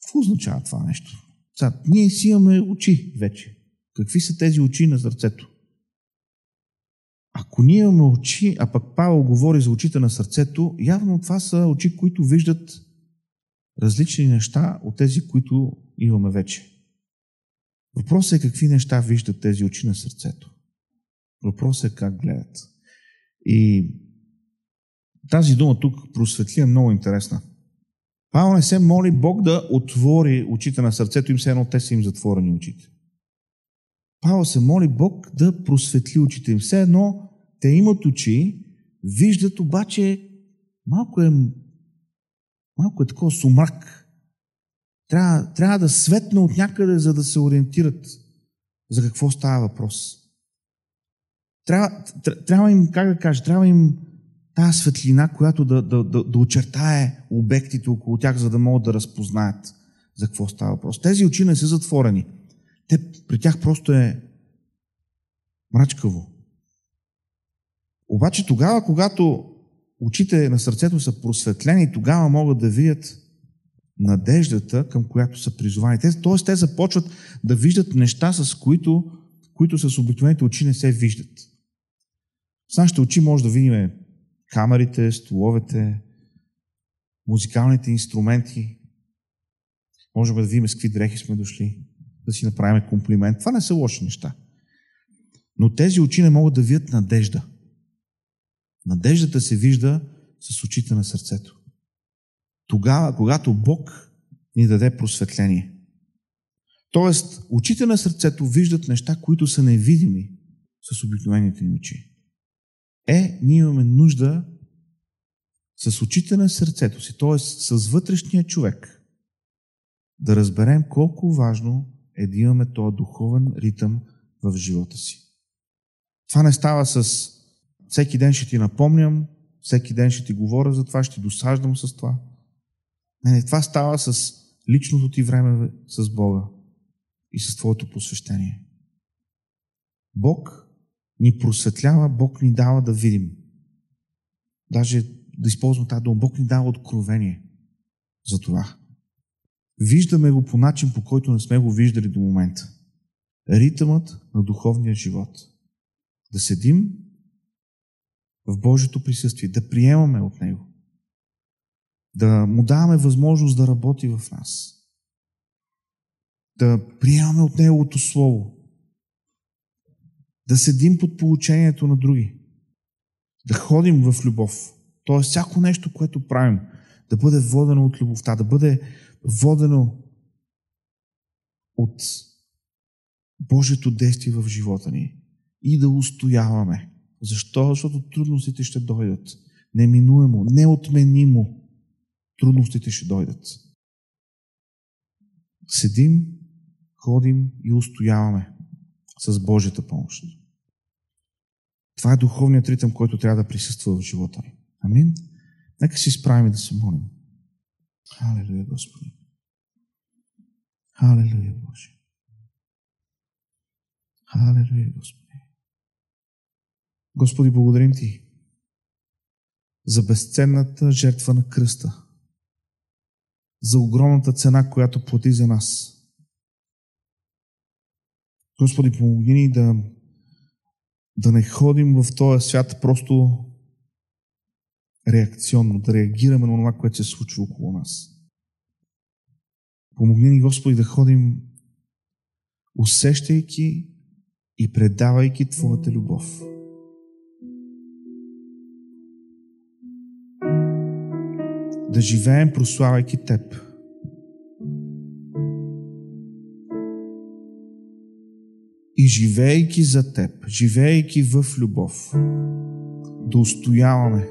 Какво 0.02 0.18
означава 0.18 0.62
това 0.64 0.84
нещо? 0.84 1.26
Сега, 1.58 1.80
ние 1.86 2.10
си 2.10 2.28
имаме 2.28 2.60
очи 2.60 3.14
вече. 3.18 3.56
Какви 3.94 4.20
са 4.20 4.38
тези 4.38 4.60
очи 4.60 4.86
на 4.86 4.98
сърцето? 4.98 5.50
Ако 7.32 7.62
ние 7.62 7.78
имаме 7.78 8.02
очи, 8.02 8.56
а 8.58 8.72
пък 8.72 8.82
Павел 8.96 9.22
говори 9.22 9.60
за 9.60 9.70
очите 9.70 9.98
на 9.98 10.10
сърцето, 10.10 10.76
явно 10.80 11.20
това 11.20 11.40
са 11.40 11.56
очи, 11.56 11.96
които 11.96 12.24
виждат 12.24 12.70
различни 13.82 14.26
неща 14.26 14.80
от 14.84 14.96
тези, 14.96 15.28
които 15.28 15.76
имаме 15.98 16.30
вече. 16.30 16.72
Въпросът 17.94 18.38
е 18.38 18.48
какви 18.48 18.68
неща 18.68 19.00
виждат 19.00 19.40
тези 19.40 19.64
очи 19.64 19.86
на 19.86 19.94
сърцето. 19.94 20.54
Въпросът 21.42 21.92
е 21.92 21.94
как 21.94 22.20
гледат. 22.20 22.56
И 23.44 23.90
тази 25.30 25.56
дума 25.56 25.80
тук 25.80 26.12
просветли 26.12 26.60
е 26.60 26.66
много 26.66 26.90
интересна. 26.90 27.40
Павел 28.30 28.54
не 28.54 28.62
се 28.62 28.78
моли 28.78 29.10
Бог 29.10 29.42
да 29.42 29.68
отвори 29.70 30.46
очите 30.50 30.82
на 30.82 30.92
сърцето 30.92 31.32
им, 31.32 31.38
все 31.38 31.50
едно 31.50 31.64
те 31.64 31.80
са 31.80 31.94
им 31.94 32.04
затворени 32.04 32.50
очите. 32.50 32.88
Павел 34.20 34.44
се 34.44 34.60
моли 34.60 34.88
Бог 34.88 35.30
да 35.34 35.64
просветли 35.64 36.18
очите 36.18 36.52
им. 36.52 36.58
Все 36.58 36.82
едно 36.82 37.30
те 37.60 37.68
имат 37.68 38.06
очи, 38.06 38.64
виждат 39.04 39.60
обаче 39.60 40.30
малко 40.86 41.22
е, 41.22 41.30
малко 42.78 43.02
е 43.02 43.06
такова 43.06 43.30
сумрак. 43.30 44.08
Трябва, 45.08 45.52
трябва 45.54 45.78
да 45.78 45.88
светне 45.88 46.40
от 46.40 46.56
някъде, 46.56 46.98
за 46.98 47.14
да 47.14 47.24
се 47.24 47.40
ориентират 47.40 48.06
за 48.90 49.02
какво 49.02 49.30
става 49.30 49.68
въпрос. 49.68 50.16
Трябва, 51.64 52.04
трябва 52.46 52.70
им, 52.70 52.90
как 52.90 53.08
да 53.08 53.18
кажа, 53.18 53.42
трябва 53.42 53.68
им 53.68 53.98
тази 54.56 54.78
светлина, 54.78 55.28
която 55.28 55.64
да, 55.64 55.82
да, 55.82 56.04
да, 56.04 56.24
да 56.24 56.38
очертае 56.38 57.22
обектите 57.30 57.90
около 57.90 58.18
тях, 58.18 58.36
за 58.36 58.50
да 58.50 58.58
могат 58.58 58.82
да 58.82 58.94
разпознаят 58.94 59.74
за 60.16 60.26
какво 60.26 60.48
става 60.48 60.70
въпрос. 60.70 61.00
Тези 61.00 61.26
очи 61.26 61.44
не 61.44 61.56
са 61.56 61.66
затворени. 61.66 62.26
Те, 62.88 63.12
при 63.28 63.38
тях 63.38 63.60
просто 63.60 63.92
е 63.92 64.22
мрачкаво. 65.74 66.32
Обаче 68.08 68.46
тогава, 68.46 68.84
когато 68.84 69.44
очите 70.00 70.48
на 70.48 70.58
сърцето 70.58 71.00
са 71.00 71.20
просветлени, 71.20 71.92
тогава 71.92 72.28
могат 72.28 72.58
да 72.58 72.70
видят 72.70 73.16
надеждата, 73.98 74.88
към 74.88 75.04
която 75.04 75.38
са 75.38 75.56
призовани. 75.56 75.98
Т.е. 75.98 76.44
те 76.46 76.56
започват 76.56 77.10
да 77.44 77.56
виждат 77.56 77.94
неща, 77.94 78.32
с 78.32 78.54
които, 78.54 79.04
които 79.54 79.78
с 79.78 79.98
обикновените 79.98 80.44
очи 80.44 80.64
не 80.64 80.74
се 80.74 80.92
виждат. 80.92 81.40
С 82.68 82.76
нашите 82.76 83.00
очи 83.00 83.20
може 83.20 83.44
да 83.44 83.50
видим 83.50 83.90
камерите, 84.50 85.12
столовете, 85.12 86.02
музикалните 87.26 87.90
инструменти. 87.90 88.78
Можем 90.14 90.36
да 90.36 90.42
видим 90.42 90.68
с 90.68 90.74
какви 90.74 90.88
дрехи 90.88 91.18
сме 91.18 91.36
дошли, 91.36 91.78
да 92.26 92.32
си 92.32 92.44
направим 92.44 92.88
комплимент. 92.88 93.38
Това 93.38 93.52
не 93.52 93.60
са 93.60 93.74
лоши 93.74 94.04
неща. 94.04 94.36
Но 95.58 95.74
тези 95.74 96.00
очи 96.00 96.22
не 96.22 96.30
могат 96.30 96.54
да 96.54 96.62
видят 96.62 96.88
надежда. 96.88 97.46
Надеждата 98.86 99.40
се 99.40 99.56
вижда 99.56 100.00
с 100.40 100.64
очите 100.64 100.94
на 100.94 101.04
сърцето. 101.04 101.60
Тогава, 102.66 103.16
когато 103.16 103.54
Бог 103.54 104.10
ни 104.56 104.66
даде 104.66 104.96
просветление. 104.96 105.72
Тоест, 106.90 107.42
очите 107.50 107.86
на 107.86 107.98
сърцето 107.98 108.46
виждат 108.46 108.88
неща, 108.88 109.16
които 109.22 109.46
са 109.46 109.62
невидими 109.62 110.30
с 110.82 111.04
обикновените 111.04 111.64
ни 111.64 111.74
очи. 111.74 112.15
Е, 113.06 113.38
ние 113.42 113.58
имаме 113.58 113.84
нужда 113.84 114.44
с 115.76 116.02
очите 116.02 116.36
на 116.36 116.48
сърцето 116.48 117.00
си, 117.00 117.18
т.е. 117.18 117.38
с 117.38 117.88
вътрешния 117.88 118.44
човек, 118.44 119.02
да 120.18 120.36
разберем 120.36 120.84
колко 120.90 121.32
важно 121.32 121.92
е 122.16 122.26
да 122.26 122.36
имаме 122.36 122.72
този 122.72 122.96
духовен 122.96 123.54
ритъм 123.58 124.00
в 124.42 124.56
живота 124.56 124.96
си. 124.96 125.26
Това 126.28 126.42
не 126.42 126.52
става 126.52 126.86
с 126.86 127.30
всеки 127.88 128.18
ден 128.18 128.32
ще 128.32 128.48
ти 128.48 128.58
напомням, 128.58 129.26
всеки 129.60 129.94
ден 129.94 130.10
ще 130.10 130.24
ти 130.24 130.32
говоря 130.32 130.72
за 130.72 130.84
това, 130.84 131.04
ще 131.04 131.14
ти 131.14 131.20
досаждам 131.20 131.76
с 131.76 131.96
това. 131.96 132.18
Не, 133.24 133.32
не, 133.32 133.44
това 133.44 133.62
става 133.62 133.98
с 133.98 134.34
личното 134.70 135.10
ти 135.10 135.22
време 135.22 135.70
с 135.86 136.14
Бога 136.14 136.42
и 137.32 137.40
с 137.40 137.56
твоето 137.56 137.90
посвещение. 137.90 138.62
Бог 140.14 140.65
ни 141.20 141.38
просветлява, 141.38 142.08
Бог 142.08 142.42
ни 142.42 142.52
дава 142.52 142.82
да 142.82 142.92
видим. 142.92 143.36
Даже 144.70 145.02
да 145.38 145.48
използвам 145.48 145.88
тази 145.88 146.02
дума, 146.02 146.16
Бог 146.16 146.38
ни 146.38 146.46
дава 146.46 146.68
откровение 146.68 147.42
за 148.26 148.40
това. 148.40 148.76
Виждаме 149.78 150.30
го 150.30 150.44
по 150.44 150.58
начин, 150.58 150.92
по 150.94 151.04
който 151.04 151.32
не 151.32 151.40
сме 151.40 151.58
го 151.58 151.72
виждали 151.72 152.08
до 152.08 152.20
момента. 152.20 152.72
Ритъмът 153.50 154.20
на 154.34 154.42
духовния 154.42 154.94
живот. 154.94 155.38
Да 156.32 156.38
седим 156.38 156.92
в 158.46 158.60
Божието 158.60 159.02
присъствие, 159.02 159.48
да 159.48 159.68
приемаме 159.68 160.20
от 160.20 160.40
Него. 160.40 160.66
Да 162.14 162.46
му 162.46 162.64
даваме 162.64 162.96
възможност 162.96 163.56
да 163.56 163.66
работи 163.66 164.08
в 164.08 164.20
нас. 164.32 164.72
Да 166.58 166.98
приемаме 167.00 167.42
от 167.42 167.58
Неговото 167.58 167.98
Слово. 167.98 168.55
Да 170.48 170.56
седим 170.56 170.98
под 170.98 171.18
получението 171.18 171.86
на 171.86 171.96
други. 171.96 172.40
Да 173.46 173.54
ходим 173.54 174.02
в 174.02 174.24
любов. 174.24 174.72
Тоест, 175.04 175.30
всяко 175.30 175.60
нещо, 175.60 175.92
което 175.92 176.26
правим, 176.26 176.60
да 177.10 177.16
бъде 177.16 177.40
водено 177.40 177.84
от 177.84 178.00
любовта, 178.00 178.36
да 178.36 178.44
бъде 178.44 178.80
водено 179.42 179.98
от 181.76 182.02
Божието 183.40 183.90
действие 183.90 184.32
в 184.32 184.48
живота 184.48 184.90
ни 184.90 185.22
и 185.62 185.78
да 185.78 185.88
устояваме. 185.88 186.92
Защо? 187.22 187.68
Защото 187.68 188.08
трудностите 188.08 188.62
ще 188.62 188.80
дойдат. 188.80 189.28
Неминуемо, 189.74 190.44
неотменимо 190.44 191.68
трудностите 192.38 192.90
ще 192.90 193.06
дойдат. 193.06 193.44
Седим, 195.66 196.26
ходим 196.96 197.52
и 197.64 197.72
устояваме 197.72 198.55
с 199.18 199.40
Божията 199.44 199.86
помощ. 199.86 200.24
Това 201.96 202.12
е 202.12 202.16
духовният 202.16 202.68
ритъм, 202.68 202.92
който 202.92 203.18
трябва 203.18 203.42
да 203.42 203.48
присъства 203.48 203.96
в 203.96 204.00
живота 204.00 204.42
ни. 204.42 204.58
Амин. 204.80 205.14
Нека 205.80 205.98
си 205.98 206.10
справим 206.10 206.46
и 206.46 206.50
да 206.50 206.58
се 206.58 206.74
молим. 206.74 207.10
Халелуя, 208.18 208.64
Господи. 208.64 209.16
Халелуя, 210.92 211.54
Боже. 211.54 212.00
Халелуя, 214.26 214.92
Господи. 214.96 215.26
Господи, 217.16 217.50
благодарим 217.50 217.92
Ти 217.92 218.22
за 219.86 220.02
безценната 220.02 220.92
жертва 220.92 221.34
на 221.34 221.48
кръста, 221.48 222.04
за 223.62 223.78
огромната 223.78 224.32
цена, 224.32 224.70
която 224.70 225.04
плати 225.04 225.32
за 225.32 225.46
нас. 225.46 225.95
Господи, 228.60 228.98
помогни 228.98 229.34
ни 229.34 229.50
да, 229.50 229.76
да 231.16 231.32
не 231.32 231.42
ходим 231.42 232.02
в 232.02 232.14
този 232.16 232.48
свят 232.48 232.78
просто 232.82 233.44
реакционно, 235.08 235.78
да 235.78 235.94
реагираме 235.94 236.46
на 236.46 236.56
това, 236.56 236.72
което 236.72 236.96
се 236.96 237.04
случва 237.04 237.42
около 237.42 237.72
нас. 237.72 238.10
Помогни 239.96 240.30
ни, 240.30 240.40
Господи, 240.40 240.76
да 240.76 240.84
ходим 240.84 241.42
усещайки 242.78 243.88
и 244.58 244.72
предавайки 244.72 245.48
Твоята 245.48 245.90
любов. 245.90 246.40
Да 251.92 252.00
живеем, 252.00 252.52
прославяйки 252.52 253.24
Теб. 253.24 253.65
И 259.06 259.08
живеейки 259.08 259.82
за 259.82 260.12
Теб, 260.12 260.30
живеейки 260.48 261.22
в 261.22 261.44
любов, 261.58 262.14
да 263.26 263.38
устояваме 263.38 264.28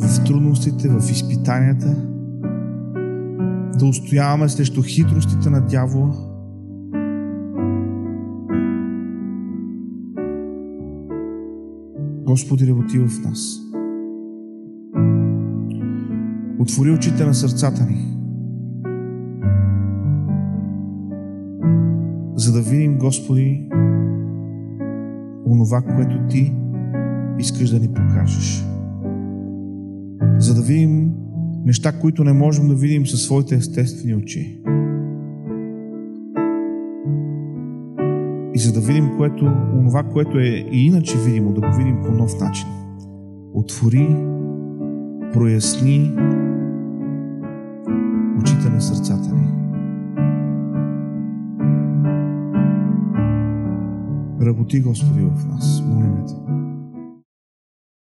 в 0.00 0.24
трудностите, 0.26 0.88
в 0.88 1.10
изпитанията, 1.10 2.08
да 3.78 3.86
устояваме 3.86 4.48
срещу 4.48 4.82
хитростите 4.82 5.50
на 5.50 5.66
дявола, 5.66 6.14
Господи, 12.26 12.66
работи 12.66 12.98
в 12.98 13.10
нас. 13.24 13.60
Отвори 16.58 16.90
очите 16.90 17.24
на 17.24 17.34
сърцата 17.34 17.84
ни, 17.84 18.17
за 22.48 22.54
да 22.54 22.60
видим, 22.60 22.98
Господи, 22.98 23.68
онова, 25.46 25.82
което 25.82 26.26
Ти 26.28 26.52
искаш 27.38 27.70
да 27.70 27.80
ни 27.80 27.88
покажеш 27.88 28.64
за 30.38 30.54
да 30.54 30.62
видим 30.62 31.12
неща, 31.64 31.92
които 31.92 32.24
не 32.24 32.32
можем 32.32 32.68
да 32.68 32.74
видим 32.74 33.06
със 33.06 33.22
своите 33.22 33.54
естествени 33.54 34.14
очи. 34.14 34.60
И 38.54 38.58
за 38.58 38.72
да 38.72 38.80
видим 38.80 39.10
което, 39.16 39.44
онова, 39.78 40.02
което 40.02 40.38
е 40.38 40.66
и 40.72 40.86
иначе 40.86 41.18
видимо, 41.18 41.52
да 41.52 41.60
го 41.60 41.76
видим 41.76 41.96
по 42.06 42.12
нов 42.12 42.40
начин. 42.40 42.68
Отвори, 43.54 44.16
проясни 45.32 46.12
Работи, 54.68 54.82
Господи, 54.82 55.20
в 55.20 55.46
нас. 55.46 55.80
Молим 55.80 56.26
те. 56.26 56.37